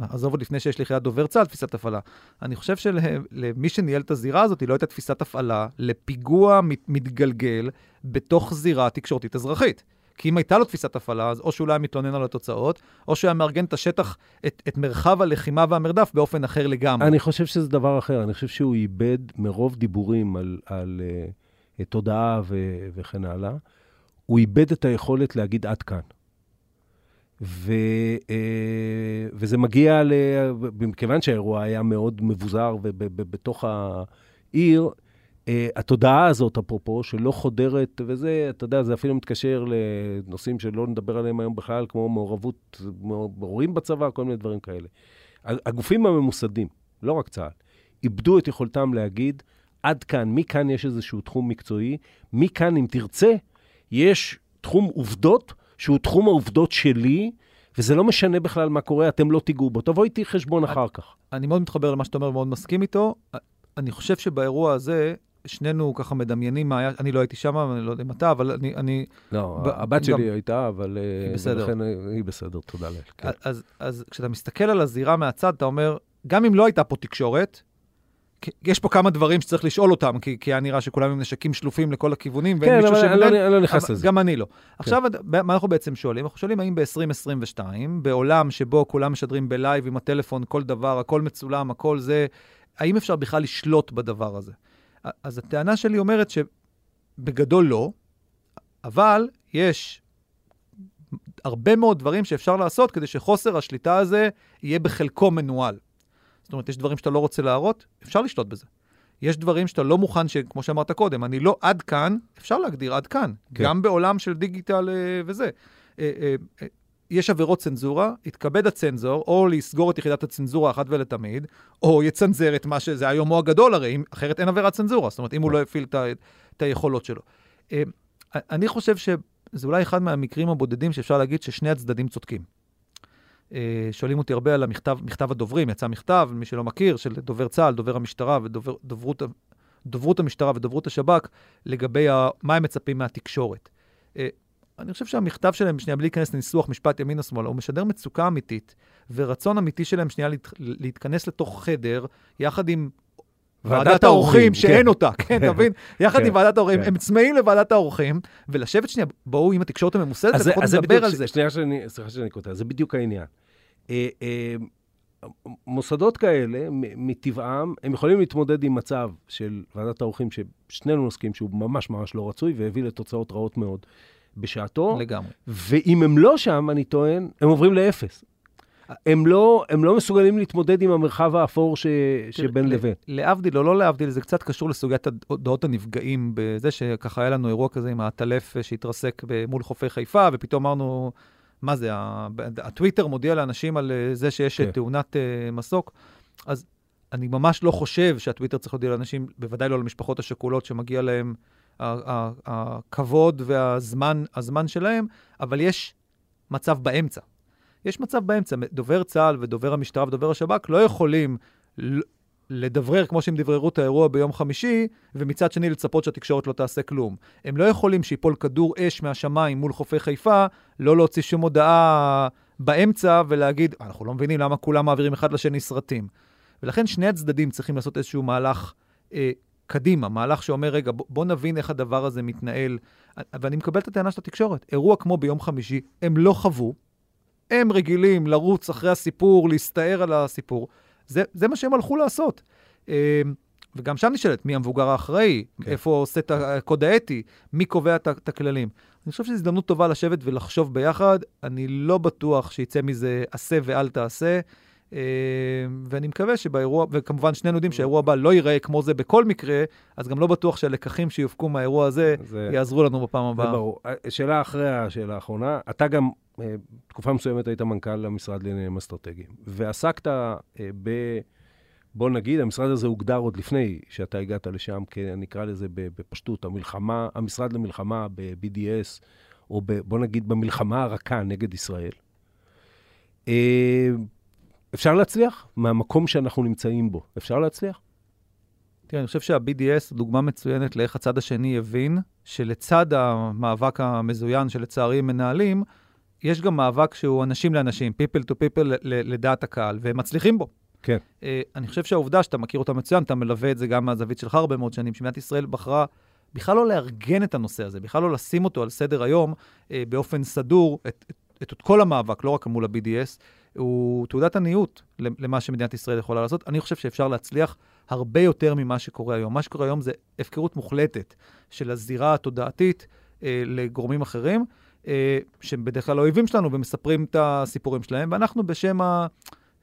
עזוב 0.00 0.32
עוד 0.32 0.40
לפני 0.40 0.60
שיש 0.60 0.78
ליחידת 0.78 1.02
דובר 1.02 1.26
צה"ל 1.26 1.46
תפיסת 1.46 1.74
הפעלה, 1.74 2.00
אני 2.42 2.56
חושב 2.56 2.76
שלמי 2.76 3.68
שניהל 3.68 4.02
את 4.02 4.10
הזירה 4.10 4.42
הזאת, 4.42 4.60
היא 4.60 4.68
לא 4.68 4.74
הייתה 4.74 4.86
תפיסת 4.86 5.22
הפעלה 5.22 5.66
לפיגוע 5.78 6.60
מת- 6.60 6.88
מתגלגל 6.88 7.70
בתוך 8.04 8.54
זירה 8.54 8.90
תקשורתית 8.90 9.36
אזרחית. 9.36 9.84
כי 10.18 10.28
אם 10.28 10.36
הייתה 10.36 10.58
לו 10.58 10.64
תפיסת 10.64 10.96
הפעלה, 10.96 11.30
אז 11.30 11.40
או 11.40 11.52
שהוא 11.52 11.68
לא 11.68 11.72
היה 11.72 11.78
מתלונן 11.78 12.14
על 12.14 12.24
התוצאות, 12.24 12.82
או 13.08 13.16
שהוא 13.16 13.28
היה 13.28 13.34
מארגן 13.34 13.64
את 13.64 13.72
השטח, 13.72 14.16
את, 14.46 14.62
את 14.68 14.78
מרחב 14.78 15.22
הלחימה 15.22 15.64
והמרדף 15.68 16.10
באופן 16.14 16.44
אחר 16.44 16.66
לגמרי. 16.66 17.08
אני 17.08 17.18
חושב 17.18 17.46
שזה 17.46 17.68
דבר 17.68 17.98
אחר. 17.98 18.22
אני 18.22 18.34
חושב 18.34 18.48
שהוא 18.48 18.74
איבד 18.74 19.18
מרוב 19.36 19.76
דיבורים 19.76 20.36
על, 20.36 20.58
על 20.66 21.00
uh, 21.80 21.84
תודעה 21.88 22.40
ו, 22.44 22.56
וכן 22.94 23.24
הלאה, 23.24 23.52
הוא 24.26 24.38
איבד 24.38 24.72
את 24.72 24.84
היכולת 24.84 25.36
להגיד 25.36 25.66
עד 25.66 25.82
כאן. 25.82 26.00
ו, 27.42 27.72
uh, 28.20 29.30
וזה 29.32 29.58
מגיע, 29.58 30.02
ל, 30.04 30.12
מכיוון 30.80 31.22
שהאירוע 31.22 31.62
היה 31.62 31.82
מאוד 31.82 32.20
מבוזר 32.22 32.76
ובתוך 32.82 33.64
העיר, 33.64 34.88
uh, 34.88 35.50
התודעה 35.76 36.26
הזאת, 36.26 36.58
אפרופו, 36.58 37.02
שלא 37.02 37.30
חודרת, 37.30 38.00
וזה, 38.06 38.46
אתה 38.50 38.64
יודע, 38.64 38.82
זה 38.82 38.94
אפילו 38.94 39.14
מתקשר 39.14 39.64
לנושאים 39.68 40.58
שלא 40.58 40.86
נדבר 40.86 41.18
עליהם 41.18 41.40
היום 41.40 41.56
בכלל, 41.56 41.86
כמו 41.88 42.08
מעורבות 42.08 42.80
הורים 43.40 43.74
בצבא, 43.74 44.10
כל 44.10 44.24
מיני 44.24 44.36
דברים 44.36 44.60
כאלה. 44.60 44.88
הגופים 45.44 46.06
הממוסדים, 46.06 46.68
לא 47.02 47.12
רק 47.12 47.28
צה"ל, 47.28 47.50
איבדו 48.02 48.38
את 48.38 48.48
יכולתם 48.48 48.94
להגיד, 48.94 49.42
עד 49.82 50.04
כאן, 50.04 50.34
מכאן 50.34 50.70
יש 50.70 50.84
איזשהו 50.84 51.20
תחום 51.20 51.48
מקצועי, 51.48 51.96
מכאן, 52.32 52.76
אם 52.76 52.86
תרצה, 52.90 53.34
יש 53.90 54.38
תחום 54.60 54.84
עובדות, 54.84 55.52
שהוא 55.78 55.98
תחום 55.98 56.26
העובדות 56.26 56.72
שלי, 56.72 57.30
וזה 57.78 57.94
לא 57.94 58.04
משנה 58.04 58.40
בכלל 58.40 58.68
מה 58.68 58.80
קורה, 58.80 59.08
אתם 59.08 59.30
לא 59.30 59.40
תיגעו 59.40 59.70
בו. 59.70 59.80
תבוא 59.80 60.04
איתי 60.04 60.24
חשבון 60.24 60.64
אחר 60.64 60.86
כך. 60.94 61.04
אני 61.32 61.46
מאוד 61.46 61.62
מתחבר 61.62 61.90
למה 61.90 62.04
שאתה 62.04 62.16
אומר 62.18 62.28
ומאוד 62.28 62.48
מסכים 62.48 62.82
איתו. 62.82 63.14
אני 63.76 63.90
חושב 63.90 64.16
שבאירוע 64.16 64.72
הזה, 64.72 65.14
שנינו 65.46 65.94
ככה 65.94 66.14
מדמיינים 66.14 66.68
מה 66.68 66.78
היה, 66.78 66.90
אני 67.00 67.12
לא 67.12 67.20
הייתי 67.20 67.36
שם, 67.36 67.56
אני 67.56 67.86
לא 67.86 67.90
יודע 67.90 68.04
אם 68.04 68.10
אתה, 68.10 68.30
אבל 68.30 68.50
אני... 68.50 68.74
אני 68.76 69.06
לא, 69.32 69.60
ב- 69.64 69.68
הבת 69.68 70.06
גם- 70.06 70.18
שלי 70.18 70.30
הייתה, 70.30 70.68
אבל... 70.68 70.98
היא 70.98 71.28
אה, 71.28 71.34
בסדר. 71.34 71.60
ולכן 71.68 71.80
היא 72.14 72.24
בסדר, 72.24 72.58
תודה 72.66 72.90
לאל. 72.90 73.00
כן. 73.18 73.28
אז, 73.44 73.62
אז 73.80 74.04
כשאתה 74.10 74.28
מסתכל 74.28 74.64
על 74.64 74.80
הזירה 74.80 75.16
מהצד, 75.16 75.54
אתה 75.54 75.64
אומר, 75.64 75.96
גם 76.26 76.44
אם 76.44 76.54
לא 76.54 76.64
הייתה 76.64 76.84
פה 76.84 76.96
תקשורת, 76.96 77.62
יש 78.64 78.78
פה 78.78 78.88
כמה 78.88 79.10
דברים 79.10 79.40
שצריך 79.40 79.64
לשאול 79.64 79.90
אותם, 79.90 80.18
כי, 80.18 80.36
כי 80.40 80.52
היה 80.52 80.60
נראה 80.60 80.80
שכולם 80.80 81.10
עם 81.10 81.20
נשקים 81.20 81.54
שלופים 81.54 81.92
לכל 81.92 82.12
הכיוונים, 82.12 82.56
ואין 82.60 82.70
כן, 82.72 82.76
מישהו 82.76 82.90
אבל 82.90 83.00
אני 83.04 83.08
שמנהל- 83.14 83.32
לא- 83.32 83.46
אני 83.46 83.52
לא 83.52 83.60
נכנס 83.60 83.84
אבל 83.84 83.94
לזה. 83.94 84.06
גם 84.06 84.18
אני 84.18 84.36
לא. 84.36 84.46
עכשיו, 84.78 85.02
מה 85.22 85.54
אנחנו 85.54 85.68
בעצם 85.68 85.96
שואלים? 85.96 86.24
אנחנו 86.24 86.38
שואלים 86.38 86.60
האם 86.60 86.74
ב-2022, 86.74 87.60
בעולם 88.02 88.50
שבו 88.50 88.88
כולם 88.88 89.12
משדרים 89.12 89.48
בלייב 89.48 89.86
עם 89.86 89.96
הטלפון, 89.96 90.42
כל 90.48 90.62
דבר, 90.62 90.98
הכל 90.98 91.22
מצולם, 91.22 91.70
הכל 91.70 91.98
זה, 91.98 92.26
האם 92.78 92.96
אפשר 92.96 93.16
בכלל 93.16 93.42
לשלוט 93.42 93.92
בדבר 93.92 94.36
הזה? 94.36 94.52
אז 95.22 95.38
הטענה 95.38 95.76
שלי 95.76 95.98
אומרת 95.98 96.30
שבגדול 96.30 97.64
לא, 97.66 97.90
אבל 98.84 99.28
יש 99.54 100.02
הרבה 101.44 101.76
מאוד 101.76 101.98
דברים 101.98 102.24
שאפשר 102.24 102.56
לעשות 102.56 102.90
כדי 102.90 103.06
שחוסר 103.06 103.56
השליטה 103.56 103.96
הזה 103.96 104.28
יהיה 104.62 104.78
בחלקו 104.78 105.30
מנוהל. 105.30 105.78
זאת 106.48 106.52
אומרת, 106.52 106.68
יש 106.68 106.76
דברים 106.76 106.96
שאתה 106.96 107.10
לא 107.10 107.18
רוצה 107.18 107.42
להראות, 107.42 107.86
אפשר 108.02 108.20
לשלוט 108.22 108.46
בזה. 108.46 108.66
יש 109.22 109.36
דברים 109.36 109.66
שאתה 109.66 109.82
לא 109.82 109.98
מוכן. 109.98 110.26
כמו 110.50 110.62
שאמרת 110.62 110.92
קודם, 110.92 111.24
אני 111.24 111.40
לא 111.40 111.56
עד 111.60 111.82
כאן, 111.82 112.16
אפשר 112.38 112.58
להגדיר 112.58 112.94
עד 112.94 113.06
כאן, 113.06 113.32
כן. 113.54 113.64
גם 113.64 113.82
בעולם 113.82 114.18
של 114.18 114.34
דיגיטל 114.34 114.88
אה, 114.88 114.94
וזה. 115.26 115.50
אה, 115.98 116.10
אה, 116.20 116.66
יש 117.10 117.30
עבירות 117.30 117.58
צנזורה, 117.58 118.12
יתכבד 118.24 118.66
הצנזור, 118.66 119.24
או 119.26 119.48
לסגור 119.48 119.90
את 119.90 119.98
יחידת 119.98 120.22
הצנזורה 120.22 120.70
אחת 120.70 120.86
ולתמיד, 120.88 121.46
או 121.82 122.02
יצנזר 122.02 122.56
את 122.56 122.66
מה 122.66 122.80
שזה 122.80 123.08
היום 123.08 123.28
הוא 123.28 123.38
הגדול 123.38 123.74
הרי, 123.74 123.94
אם- 123.94 124.04
אחרת 124.10 124.40
אין 124.40 124.48
עבירת 124.48 124.72
צנזורה, 124.72 125.10
זאת 125.10 125.18
אומרת, 125.18 125.34
אם 125.34 125.42
הוא 125.42 125.50
לא 125.50 125.62
הפעיל 125.62 125.86
את, 126.56 126.62
היכולות 126.62 127.04
שלו. 127.04 127.20
אני 128.34 128.68
חושב 128.68 128.96
שזה 128.96 129.16
אולי 129.66 129.82
אחד 129.82 130.02
מהמקרים 130.02 130.48
הבודדים 130.48 130.92
שאפשר 130.92 131.18
להגיד 131.18 131.42
ששני 131.42 131.70
הצדדים 131.70 132.08
צודקים. 132.08 132.57
אה, 133.54 133.88
שואלים 133.92 134.18
אותי 134.18 134.32
הרבה 134.32 134.54
על 134.54 134.62
המכתב, 134.62 134.98
מכתב 135.02 135.30
הדוברים, 135.30 135.70
יצא 135.70 135.88
מכתב, 135.88 136.30
מי 136.32 136.44
שלא 136.44 136.64
מכיר, 136.64 136.96
של 136.96 137.12
דובר 137.12 137.48
צה"ל, 137.48 137.74
דובר 137.74 137.96
המשטרה 137.96 138.38
ודוברות 138.42 139.22
דוברות 139.86 140.20
המשטרה 140.20 140.52
ודוברות 140.54 140.86
השב"כ, 140.86 141.28
לגבי 141.66 142.08
ה, 142.08 142.28
מה 142.42 142.56
הם 142.56 142.62
מצפים 142.62 142.98
מהתקשורת. 142.98 143.68
אה, 144.16 144.28
אני 144.78 144.92
חושב 144.92 145.06
שהמכתב 145.06 145.52
שלהם, 145.52 145.78
שנייה, 145.78 145.96
בלי 145.96 146.04
להיכנס 146.04 146.34
לניסוח 146.34 146.68
משפט 146.68 147.00
ימין 147.00 147.18
או 147.18 147.22
שמאל, 147.22 147.46
הוא 147.46 147.56
משדר 147.56 147.84
מצוקה 147.84 148.26
אמיתית, 148.26 148.74
ורצון 149.10 149.58
אמיתי 149.58 149.84
שלהם 149.84 150.10
שנייה 150.10 150.28
להת, 150.28 150.48
להתכנס 150.58 151.26
לתוך 151.26 151.64
חדר, 151.64 152.06
יחד 152.40 152.68
עם 152.68 152.90
ועדת 153.64 154.04
האורחים, 154.04 154.54
שאין 154.54 154.82
כן. 154.82 154.86
אותה, 154.86 155.10
כן, 155.18 155.36
אתה 155.36 155.52
מבין? 155.52 155.72
יחד 156.00 156.18
כן, 156.18 156.26
עם 156.26 156.34
ועדת 156.34 156.58
האורחים, 156.58 156.80
כן. 156.80 156.86
הם 156.86 156.98
צמאים 156.98 157.36
לוועדת 157.36 157.72
האורחים, 157.72 158.20
ולשבת 158.48 158.88
שנייה, 158.88 159.06
בואו 159.26 159.52
עם 159.52 159.60
התקשורת 159.60 159.94
הממוסדת, 159.94 160.34
לפחות 160.34 160.64
נדבר 160.74 161.04
על 161.04 161.10
זה. 161.10 161.26
שנייה 161.26 161.50
שאני, 161.50 161.88
סליחה 161.88 162.10
שאני 162.10 162.30
קוטע, 162.30 162.54
זה 162.54 162.64
בדיוק 162.64 162.94
העניין. 162.94 163.24
אה, 163.90 164.08
אה, 164.22 164.54
מוסדות 165.66 166.16
כאלה, 166.16 166.68
מטבעם, 166.96 167.74
הם 167.82 167.94
יכולים 167.94 168.20
להתמודד 168.20 168.64
עם 168.64 168.74
מצב 168.74 169.10
של 169.28 169.62
ועדת 169.74 170.00
העורכים, 170.00 170.28
ששנינו 170.30 171.06
נסכים 171.06 171.34
שהוא 171.34 171.50
ממש 171.52 171.90
ממש 171.90 172.14
לא 172.14 172.28
רצוי, 172.28 172.54
והביא 172.56 172.82
לתוצאות 172.82 173.32
רעות 173.32 173.56
מאוד 173.56 173.86
בשעתו, 174.36 174.96
לגמרי. 175.00 175.30
ואם 175.46 176.02
הם 176.02 176.18
לא 176.18 176.36
שם, 176.36 176.70
אני 176.70 176.84
טוען, 176.84 177.28
הם 177.40 177.48
עוברים 177.48 177.74
לאפס. 177.74 178.24
הם 179.06 179.26
לא, 179.26 179.64
הם 179.68 179.84
לא 179.84 179.96
מסוגלים 179.96 180.38
להתמודד 180.38 180.82
עם 180.82 180.90
המרחב 180.90 181.36
האפור 181.36 181.76
ש, 181.76 181.86
שבין 182.30 182.68
ל- 182.68 182.72
לבין. 182.72 182.94
להבדיל 183.08 183.58
או 183.58 183.62
לא 183.62 183.78
להבדיל, 183.78 184.10
זה 184.10 184.20
קצת 184.20 184.42
קשור 184.42 184.70
לסוגיית 184.70 185.06
הודעות 185.26 185.64
הנפגעים, 185.64 186.32
בזה 186.34 186.70
שככה 186.70 187.20
היה 187.20 187.30
לנו 187.30 187.48
אירוע 187.48 187.68
כזה 187.68 187.90
עם 187.90 188.00
העטלף 188.00 188.56
אה, 188.56 188.62
שהתרסק 188.62 189.22
מול 189.48 189.62
חופי 189.62 189.90
חיפה, 189.90 190.28
ופתאום 190.32 190.66
אמרנו, 190.66 191.12
מה 191.62 191.76
זה, 191.76 191.88
הטוויטר 192.58 193.06
מודיע 193.06 193.34
לאנשים 193.34 193.76
על 193.76 193.92
אה, 193.92 194.14
זה 194.14 194.30
שיש 194.30 194.60
כן. 194.60 194.70
תאונת 194.70 195.16
אה, 195.16 195.50
מסוק. 195.50 195.92
אז 196.46 196.64
אני 197.12 197.28
ממש 197.28 197.62
לא 197.62 197.70
חושב 197.70 198.18
שהטוויטר 198.18 198.58
צריך 198.58 198.74
להודיע 198.74 198.90
לאנשים, 198.90 199.26
בוודאי 199.38 199.68
לא 199.68 199.78
למשפחות 199.78 200.18
השכולות 200.18 200.64
שמגיע 200.64 201.02
להם 201.02 201.34
הכבוד 201.80 203.42
והזמן 203.44 204.24
הזמן 204.36 204.68
שלהם, 204.68 205.06
אבל 205.40 205.60
יש 205.60 205.94
מצב 206.50 206.78
באמצע. 206.82 207.20
יש 207.84 208.00
מצב 208.00 208.18
באמצע. 208.26 208.56
דובר 208.72 209.02
צה"ל 209.02 209.36
ודובר 209.40 209.72
המשטרה 209.72 210.04
ודובר 210.04 210.30
השב"כ 210.30 210.70
לא 210.70 210.82
יכולים 210.82 211.36
לדברר 212.50 213.06
כמו 213.06 213.22
שהם 213.22 213.36
דבררו 213.36 213.68
את 213.68 213.78
האירוע 213.78 214.08
ביום 214.08 214.32
חמישי, 214.32 214.86
ומצד 215.14 215.52
שני 215.52 215.70
לצפות 215.70 216.04
שהתקשורת 216.04 216.46
לא 216.46 216.52
תעשה 216.52 216.82
כלום. 216.82 217.16
הם 217.44 217.56
לא 217.56 217.64
יכולים 217.64 218.02
שיפול 218.02 218.34
כדור 218.34 218.74
אש 218.78 219.02
מהשמיים 219.02 219.58
מול 219.58 219.72
חופי 219.72 220.00
חיפה, 220.00 220.46
לא 220.80 220.96
להוציא 220.96 221.22
שום 221.22 221.40
הודעה 221.40 222.28
באמצע 222.58 223.22
ולהגיד, 223.28 223.74
אנחנו 223.80 224.04
לא 224.04 224.14
מבינים 224.14 224.40
למה 224.40 224.56
כולם 224.56 224.86
מעבירים 224.86 225.12
אחד 225.12 225.32
לשני 225.32 225.60
סרטים. 225.60 226.08
ולכן 226.62 226.86
שני 226.86 227.06
הצדדים 227.06 227.50
צריכים 227.50 227.76
לעשות 227.76 227.96
איזשהו 227.96 228.22
מהלך 228.22 228.72
אה, 229.14 229.30
קדימה, 229.66 230.08
מהלך 230.08 230.42
שאומר, 230.42 230.68
רגע, 230.68 230.92
בוא, 230.92 231.06
בוא 231.08 231.24
נבין 231.24 231.56
איך 231.56 231.70
הדבר 231.70 232.04
הזה 232.04 232.22
מתנהל. 232.22 232.78
ואני 233.40 233.56
מקבל 233.56 233.80
את 233.80 233.88
הטענה 233.88 234.10
של 234.10 234.20
התקשורת. 234.20 234.66
אירוע 234.72 234.96
כמו 234.96 235.16
ביום 235.16 235.40
חמישי, 235.40 235.80
הם 236.02 236.16
לא 236.16 236.32
חוו, 236.32 236.74
הם 237.50 237.72
רגילים 237.72 238.26
לרוץ 238.26 238.70
אחרי 238.70 238.90
הסיפור, 238.90 239.48
להסתער 239.48 240.02
על 240.02 240.12
הסיפור. 240.12 240.68
זה, 241.06 241.22
זה 241.32 241.48
מה 241.48 241.56
שהם 241.56 241.74
הלכו 241.74 241.96
לעשות. 241.96 242.42
אה, 242.88 243.22
וגם 243.76 243.96
שם 243.96 244.10
נשאלת, 244.12 244.46
מי 244.46 244.54
המבוגר 244.54 244.88
האחראי? 244.88 245.44
כן. 245.62 245.70
איפה 245.70 245.90
עושה 245.90 246.20
את 246.20 246.30
הקוד 246.30 246.84
האתי? 246.84 247.22
מי 247.52 247.64
קובע 247.64 247.96
את 247.96 248.28
הכללים? 248.28 248.68
אני 249.06 249.10
חושב 249.10 249.24
שזו 249.24 249.34
הזדמנות 249.34 249.66
טובה 249.66 249.88
לשבת 249.88 250.18
ולחשוב 250.22 250.74
ביחד. 250.74 251.18
אני 251.42 251.68
לא 251.68 251.98
בטוח 251.98 252.50
שיצא 252.50 252.82
מזה 252.82 253.24
עשה 253.30 253.58
ואל 253.62 253.88
תעשה. 253.88 254.40
אה, 254.92 254.98
ואני 255.84 256.08
מקווה 256.08 256.36
שבאירוע, 256.36 256.86
וכמובן 256.90 257.34
שנינו 257.34 257.56
יודעים 257.56 257.72
שהאירוע 257.72 257.98
הבא 257.98 258.14
לא 258.14 258.32
ייראה 258.32 258.58
כמו 258.58 258.82
זה 258.82 258.94
בכל 258.94 259.24
מקרה, 259.24 259.64
אז 259.96 260.08
גם 260.08 260.18
לא 260.18 260.26
בטוח 260.26 260.56
שהלקחים 260.56 261.10
שיופקו 261.10 261.48
מהאירוע 261.48 261.86
הזה 261.86 262.14
זה, 262.24 262.50
יעזרו 262.52 262.82
לנו 262.82 263.00
בפעם 263.00 263.36
זה 263.36 263.42
הבאה. 263.42 263.52
ברור. 263.52 263.78
אה, 263.86 263.92
שאלה 264.08 264.40
אחרי 264.40 264.70
השאלה 264.70 265.14
האחרונה, 265.14 265.60
אתה 265.70 265.88
גם 265.88 266.10
תקופה 266.86 267.12
מסוימת 267.12 267.48
היית 267.48 267.62
מנכ"ל 267.62 268.06
המשרד 268.06 268.42
לעניינים 268.42 268.76
אסטרטגיים, 268.76 269.28
ועסקת 269.46 270.06
אה, 270.06 270.34
ב... 270.82 270.90
בוא 271.94 272.10
נגיד, 272.10 272.40
המשרד 272.40 272.70
הזה 272.70 272.86
הוגדר 272.86 273.16
עוד 273.16 273.36
לפני 273.36 273.78
שאתה 273.88 274.18
הגעת 274.18 274.46
לשם, 274.46 274.82
אקרא 275.22 275.44
לזה 275.44 275.66
בפשטות, 275.72 276.44
המלחמה, 276.44 277.08
המשרד 277.14 277.52
למלחמה 277.52 278.06
ב-BDS, 278.14 279.04
או 279.50 279.62
ב, 279.66 279.72
בוא 279.80 279.98
נגיד 279.98 280.28
במלחמה 280.28 280.82
הרכה 280.82 281.22
נגד 281.22 281.54
ישראל. 281.54 281.90
אה, 283.28 283.88
אפשר 284.74 284.94
להצליח? 284.94 285.46
מהמקום 285.56 286.06
שאנחנו 286.06 286.42
נמצאים 286.42 286.92
בו, 286.92 287.02
אפשר 287.18 287.38
להצליח? 287.38 287.80
תראה, 288.86 289.00
אני 289.00 289.06
חושב 289.06 289.20
שה-BDS 289.20 289.94
דוגמה 289.94 290.20
מצוינת 290.20 290.76
לאיך 290.76 290.96
הצד 290.96 291.18
השני 291.18 291.58
הבין 291.58 291.98
שלצד 292.24 292.92
המאבק 292.92 293.80
המזוין 293.80 294.48
שלצערי 294.48 294.98
הם 294.98 295.06
מנהלים, 295.06 295.64
יש 296.22 296.40
גם 296.40 296.56
מאבק 296.56 296.94
שהוא 296.94 297.24
אנשים 297.24 297.54
לאנשים, 297.54 297.92
people 298.02 298.20
to 298.20 298.34
people 298.34 298.62
לדעת 298.82 299.44
הקהל, 299.44 299.78
והם 299.82 299.96
מצליחים 299.96 300.38
בו. 300.38 300.48
כן. 300.82 300.98
Uh, 301.20 301.24
אני 301.56 301.66
חושב 301.66 301.84
שהעובדה 301.84 302.22
שאתה 302.22 302.38
מכיר 302.38 302.60
אותה 302.60 302.72
מצוין, 302.72 303.02
אתה 303.02 303.14
מלווה 303.14 303.50
את 303.50 303.58
זה 303.58 303.66
גם 303.66 303.84
מהזווית 303.84 304.18
שלך 304.18 304.34
הרבה 304.34 304.56
מאוד 304.56 304.72
שנים, 304.72 304.94
שמדינת 304.94 305.16
ישראל 305.16 305.46
בחרה 305.46 305.84
בכלל 306.34 306.56
לא 306.56 306.66
לארגן 306.66 307.22
את 307.22 307.34
הנושא 307.34 307.64
הזה, 307.64 307.80
בכלל 307.80 308.02
לא 308.02 308.12
לשים 308.12 308.44
אותו 308.44 308.62
על 308.62 308.70
סדר 308.70 309.02
היום 309.02 309.32
uh, 309.32 309.72
באופן 309.88 310.24
סדור, 310.24 310.78
את, 310.88 311.04
את, 311.42 311.52
את 311.52 311.62
כל 311.62 311.80
המאבק, 311.80 312.24
לא 312.24 312.30
רק 312.30 312.46
מול 312.46 312.64
ה-BDS, 312.64 313.18
הוא 313.58 314.06
תעודת 314.06 314.36
עניות 314.36 314.82
למה 314.98 315.40
שמדינת 315.40 315.74
ישראל 315.74 315.98
יכולה 315.98 316.20
לעשות. 316.20 316.48
אני 316.48 316.60
חושב 316.60 316.76
שאפשר 316.76 317.08
להצליח 317.08 317.56
הרבה 317.88 318.20
יותר 318.20 318.54
ממה 318.54 318.78
שקורה 318.78 319.16
היום. 319.16 319.34
מה 319.34 319.42
שקורה 319.42 319.66
היום 319.66 319.80
זה 319.80 319.92
הפקרות 320.18 320.56
מוחלטת 320.56 321.14
של 321.50 321.70
הזירה 321.70 322.14
התודעתית 322.14 322.86
אה, 323.22 323.42
לגורמים 323.46 324.02
אחרים, 324.02 324.44
שהם 325.40 325.64
בדרך 325.64 325.86
כלל 325.86 325.98
האויבים 325.98 326.26
שלנו 326.26 326.52
ומספרים 326.52 327.04
את 327.04 327.16
הסיפורים 327.18 327.82
שלהם, 327.82 328.12
ואנחנו 328.12 328.46
בשם 328.46 328.80
ה... 328.80 329.06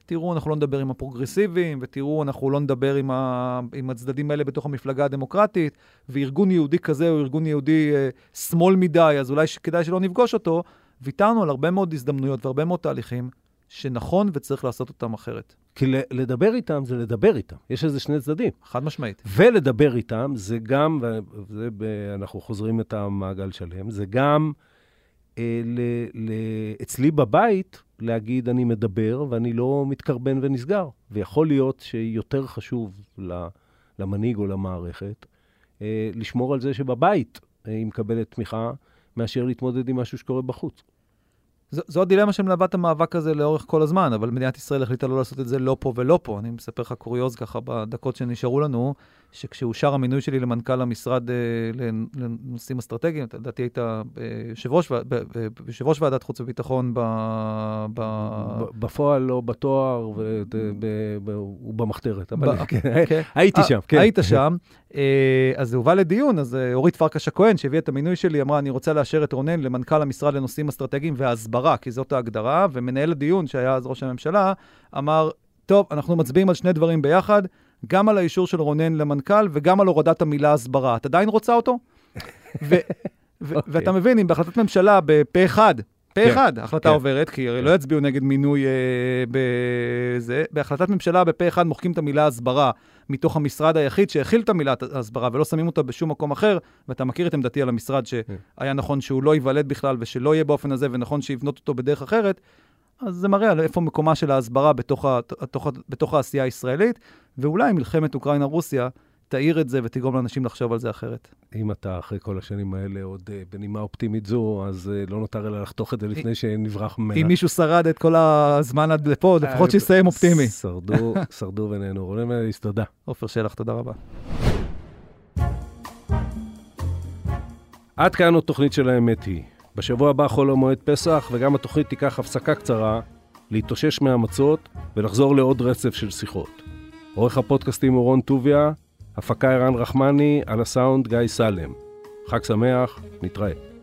תראו, 0.06 0.32
אנחנו 0.32 0.50
לא 0.50 0.56
נדבר 0.56 0.78
עם 0.78 0.90
הפרוגרסיביים, 0.90 1.78
ותראו, 1.82 2.22
אנחנו 2.22 2.50
לא 2.50 2.60
נדבר 2.60 2.94
עם, 2.94 3.10
ה... 3.10 3.60
עם 3.74 3.90
הצדדים 3.90 4.30
האלה 4.30 4.44
בתוך 4.44 4.66
המפלגה 4.66 5.04
הדמוקרטית, 5.04 5.78
וארגון 6.08 6.50
יהודי 6.50 6.78
כזה 6.78 7.08
הוא 7.08 7.20
ארגון 7.20 7.46
יהודי 7.46 7.92
אה, 7.94 8.08
שמאל 8.34 8.76
מדי, 8.76 9.16
אז 9.20 9.30
אולי 9.30 9.46
ש... 9.46 9.58
כדאי 9.58 9.84
שלא 9.84 10.00
נפגוש 10.00 10.34
אותו. 10.34 10.62
ויתרנו 11.02 11.42
על 11.42 11.48
הרבה 11.48 11.70
מאוד 11.70 11.94
הזדמנויות 11.94 12.46
והרבה 12.46 12.64
מאוד 12.64 12.80
תהליכים 12.80 13.30
שנכון 13.68 14.30
וצריך 14.32 14.64
לעשות 14.64 14.88
אותם 14.88 15.14
אחרת. 15.14 15.54
כי 15.74 15.86
לדבר 16.10 16.54
איתם 16.54 16.82
זה 16.84 16.96
לדבר 16.96 17.36
איתם. 17.36 17.56
יש 17.70 17.84
איזה 17.84 18.00
שני 18.00 18.20
צדדים. 18.20 18.52
חד 18.64 18.84
משמעית. 18.84 19.22
ולדבר 19.26 19.96
איתם 19.96 20.32
זה 20.34 20.58
גם, 20.58 21.00
וזה 21.48 21.68
ב, 21.76 21.84
אנחנו 22.14 22.40
חוזרים 22.40 22.80
את 22.80 22.92
המעגל 22.92 23.50
שלם, 23.50 23.90
זה 23.90 24.04
גם 24.04 24.52
אה, 24.56 24.75
ל, 25.64 25.80
ל, 26.14 26.32
אצלי 26.82 27.10
בבית 27.10 27.82
להגיד 28.00 28.48
אני 28.48 28.64
מדבר 28.64 29.24
ואני 29.30 29.52
לא 29.52 29.84
מתקרבן 29.88 30.38
ונסגר. 30.42 30.88
ויכול 31.10 31.46
להיות 31.46 31.80
שיותר 31.80 32.46
חשוב 32.46 33.00
למנהיג 33.98 34.36
או 34.36 34.46
למערכת 34.46 35.26
אה, 35.82 36.10
לשמור 36.14 36.54
על 36.54 36.60
זה 36.60 36.74
שבבית 36.74 37.40
אה, 37.68 37.72
היא 37.72 37.86
מקבלת 37.86 38.30
תמיכה, 38.30 38.72
מאשר 39.16 39.44
להתמודד 39.44 39.88
עם 39.88 39.96
משהו 39.96 40.18
שקורה 40.18 40.42
בחוץ. 40.42 40.82
זו, 41.70 41.82
זו 41.86 42.02
הדילמה 42.02 42.32
שמלווה 42.32 42.66
את 42.66 42.74
המאבק 42.74 43.16
הזה 43.16 43.34
לאורך 43.34 43.64
כל 43.66 43.82
הזמן, 43.82 44.12
אבל 44.12 44.30
מדינת 44.30 44.56
ישראל 44.56 44.82
החליטה 44.82 45.06
לא 45.06 45.16
לעשות 45.16 45.40
את 45.40 45.48
זה 45.48 45.58
לא 45.58 45.76
פה 45.80 45.92
ולא 45.96 46.18
פה. 46.22 46.38
אני 46.38 46.50
מספר 46.50 46.82
לך 46.82 46.92
קוריוז 46.92 47.36
ככה 47.36 47.60
בדקות 47.60 48.16
שנשארו 48.16 48.60
לנו, 48.60 48.94
שכשאושר 49.32 49.94
המינוי 49.94 50.20
שלי 50.20 50.40
למנכ"ל 50.40 50.80
המשרד 50.82 51.30
אה, 51.30 51.36
לנושאים 52.16 52.78
אסטרטגיים, 52.78 53.24
אתה 53.24 53.36
לדעתי 53.36 53.62
היית 53.62 53.78
אה, 53.78 54.02
יושב 55.66 55.86
ראש, 55.86 56.00
ועדת 56.00 56.22
חוץ 56.22 56.40
וביטחון 56.40 56.94
ב... 56.94 57.00
ב... 57.94 58.02
בפועל 58.78 59.22
לא 59.22 59.40
בתואר 59.40 60.10
ובמחתרת, 61.64 62.32
אבל 62.32 62.56
כן, 62.68 63.04
כן. 63.06 63.22
הייתי 63.34 63.60
אה, 63.60 63.66
שם, 63.66 63.78
כן. 63.88 63.98
היית 63.98 64.18
שם, 64.22 64.56
אז 65.56 65.68
זה 65.68 65.76
הובא 65.76 65.94
לדיון, 65.94 66.38
אז 66.38 66.58
אורית 66.74 66.96
פרקש 66.96 67.28
הכהן, 67.28 67.56
שהביאה 67.56 67.78
את 67.78 67.88
המינוי 67.88 68.16
שלי, 68.16 68.42
אמרה, 68.42 68.58
אני 68.58 68.70
רוצה 68.70 68.92
לאשר 68.92 69.24
את 69.24 69.32
רונן 69.32 69.60
למנכ"ל 69.60 70.02
המשרד 70.02 70.34
לנושאים 70.34 70.68
אסטרטגיים 70.68 71.14
והסברה, 71.16 71.76
כי 71.76 71.90
זאת 71.90 72.12
ההגדרה, 72.12 72.66
ומנהל 72.72 73.10
הדיון, 73.10 73.46
שהיה 73.46 73.74
אז 73.74 73.86
ראש 73.86 74.02
הממשלה, 74.02 74.52
אמר, 74.98 75.30
טוב, 75.66 75.86
אנחנו 75.90 76.16
מצביעים 76.16 76.48
על 76.48 76.54
שני 76.54 76.72
דברים 76.72 77.02
ביחד, 77.02 77.42
גם 77.86 78.08
על 78.08 78.18
האישור 78.18 78.46
של 78.46 78.60
רונן 78.60 78.94
למנכ"ל 78.94 79.48
וגם 79.52 79.80
על 79.80 79.86
הורדת 79.86 80.22
המילה 80.22 80.52
הסברה. 80.52 80.96
את 80.96 81.06
עדיין 81.06 81.28
רוצה 81.28 81.54
אותו? 81.54 81.78
ו- 82.16 82.76
ו- 83.40 83.54
אוקיי. 83.54 83.72
ואתה 83.72 83.92
מבין, 83.92 84.18
אם 84.18 84.26
בהחלטת 84.26 84.56
ממשלה 84.56 85.00
בפה 85.04 85.44
אחד, 85.44 85.74
פה 86.16 86.24
כן, 86.24 86.30
אחד, 86.30 86.58
ההחלטה 86.58 86.88
כן. 86.88 86.94
עוברת, 86.94 87.30
כי 87.30 87.48
הרי 87.48 87.62
לא 87.62 87.74
יצביעו 87.74 88.00
נגד 88.00 88.22
מינוי 88.22 88.66
אה, 88.66 88.70
בזה, 89.30 90.44
בהחלטת 90.50 90.88
ממשלה 90.88 91.24
בפה 91.24 91.48
אחד 91.48 91.66
מוחקים 91.66 91.92
את 91.92 91.98
המילה 91.98 92.26
הסברה 92.26 92.70
מתוך 93.08 93.36
המשרד 93.36 93.76
היחיד 93.76 94.10
שהכיל 94.10 94.40
את 94.40 94.48
המילה 94.48 94.74
הסברה 94.92 95.28
ולא 95.32 95.44
שמים 95.44 95.66
אותה 95.66 95.82
בשום 95.82 96.10
מקום 96.10 96.30
אחר, 96.30 96.58
ואתה 96.88 97.04
מכיר 97.04 97.26
את 97.26 97.34
עמדתי 97.34 97.62
על 97.62 97.68
המשרד 97.68 98.06
שהיה 98.06 98.72
נכון 98.74 99.00
שהוא 99.00 99.22
לא 99.22 99.34
ייוולד 99.34 99.68
בכלל 99.68 99.96
ושלא 100.00 100.34
יהיה 100.34 100.44
באופן 100.44 100.72
הזה, 100.72 100.86
ונכון 100.90 101.22
שיבנות 101.22 101.58
אותו 101.58 101.74
בדרך 101.74 102.02
אחרת, 102.02 102.40
אז 103.00 103.14
זה 103.14 103.28
מראה 103.28 103.50
על 103.50 103.60
איפה 103.60 103.80
מקומה 103.80 104.14
של 104.14 104.30
ההסברה 104.30 104.72
בתוך, 104.72 105.04
ה, 105.04 105.20
בתוך, 105.42 105.68
בתוך 105.88 106.14
העשייה 106.14 106.44
הישראלית, 106.44 106.98
ואולי 107.38 107.72
מלחמת 107.72 108.14
אוקראינה-רוסיה 108.14 108.88
תאיר 109.28 109.60
את 109.60 109.68
זה 109.68 109.80
ותגרום 109.84 110.14
לאנשים 110.14 110.44
לחשוב 110.44 110.72
על 110.72 110.78
זה 110.78 110.90
אחרת. 110.90 111.28
אם 111.54 111.70
אתה 111.70 111.98
אחרי 111.98 112.18
כל 112.22 112.38
השנים 112.38 112.74
האלה 112.74 113.02
עוד 113.02 113.22
אה, 113.32 113.42
בנימה 113.52 113.80
אופטימית 113.80 114.26
זו, 114.26 114.64
אז 114.68 114.92
אה, 114.94 115.04
לא 115.08 115.20
נותר 115.20 115.46
אלא 115.46 115.62
לחתוך 115.62 115.94
את 115.94 116.00
זה 116.00 116.08
לפני 116.08 116.34
שנברח 116.34 116.98
ממנה. 116.98 117.20
אם 117.20 117.26
מישהו 117.26 117.48
שרד 117.48 117.86
את 117.86 117.98
כל 117.98 118.14
הזמן 118.16 118.90
עד 118.90 119.08
לפה, 119.08 119.38
לפחות 119.42 119.70
שיסיים 119.70 120.06
אופטימי. 120.06 120.48
שרדו, 120.48 121.14
שרדו 121.38 121.68
ונהנו. 121.70 122.06
רונן 122.06 122.24
מליס, 122.24 122.60
תודה. 122.60 122.84
עופר 123.04 123.26
שלח, 123.26 123.54
תודה 123.54 123.72
רבה. 123.72 123.92
עד 127.96 128.14
כאן 128.14 128.34
עוד 128.34 128.44
תוכנית 128.44 128.72
של 128.72 128.88
האמת 128.88 129.24
היא. 129.24 129.42
בשבוע 129.76 130.10
הבא 130.10 130.28
חול 130.28 130.50
המועד 130.50 130.78
פסח, 130.84 131.28
וגם 131.32 131.54
התוכנית 131.54 131.88
תיקח 131.88 132.18
הפסקה 132.18 132.54
קצרה, 132.54 133.00
להתאושש 133.50 134.00
מהמצות 134.02 134.68
ולחזור 134.96 135.36
לעוד 135.36 135.62
רצף 135.62 135.94
של 135.94 136.10
שיחות. 136.10 136.75
עורך 137.16 137.38
הפודקאסטים 137.38 137.92
הוא 137.92 138.02
רון 138.02 138.20
טוביה, 138.20 138.72
הפקה 139.16 139.50
ערן 139.52 139.74
רחמני, 139.74 140.42
על 140.46 140.60
הסאונד 140.60 141.08
גיא 141.08 141.26
סלם. 141.26 141.72
חג 142.28 142.44
שמח, 142.44 143.00
נתראה. 143.22 143.75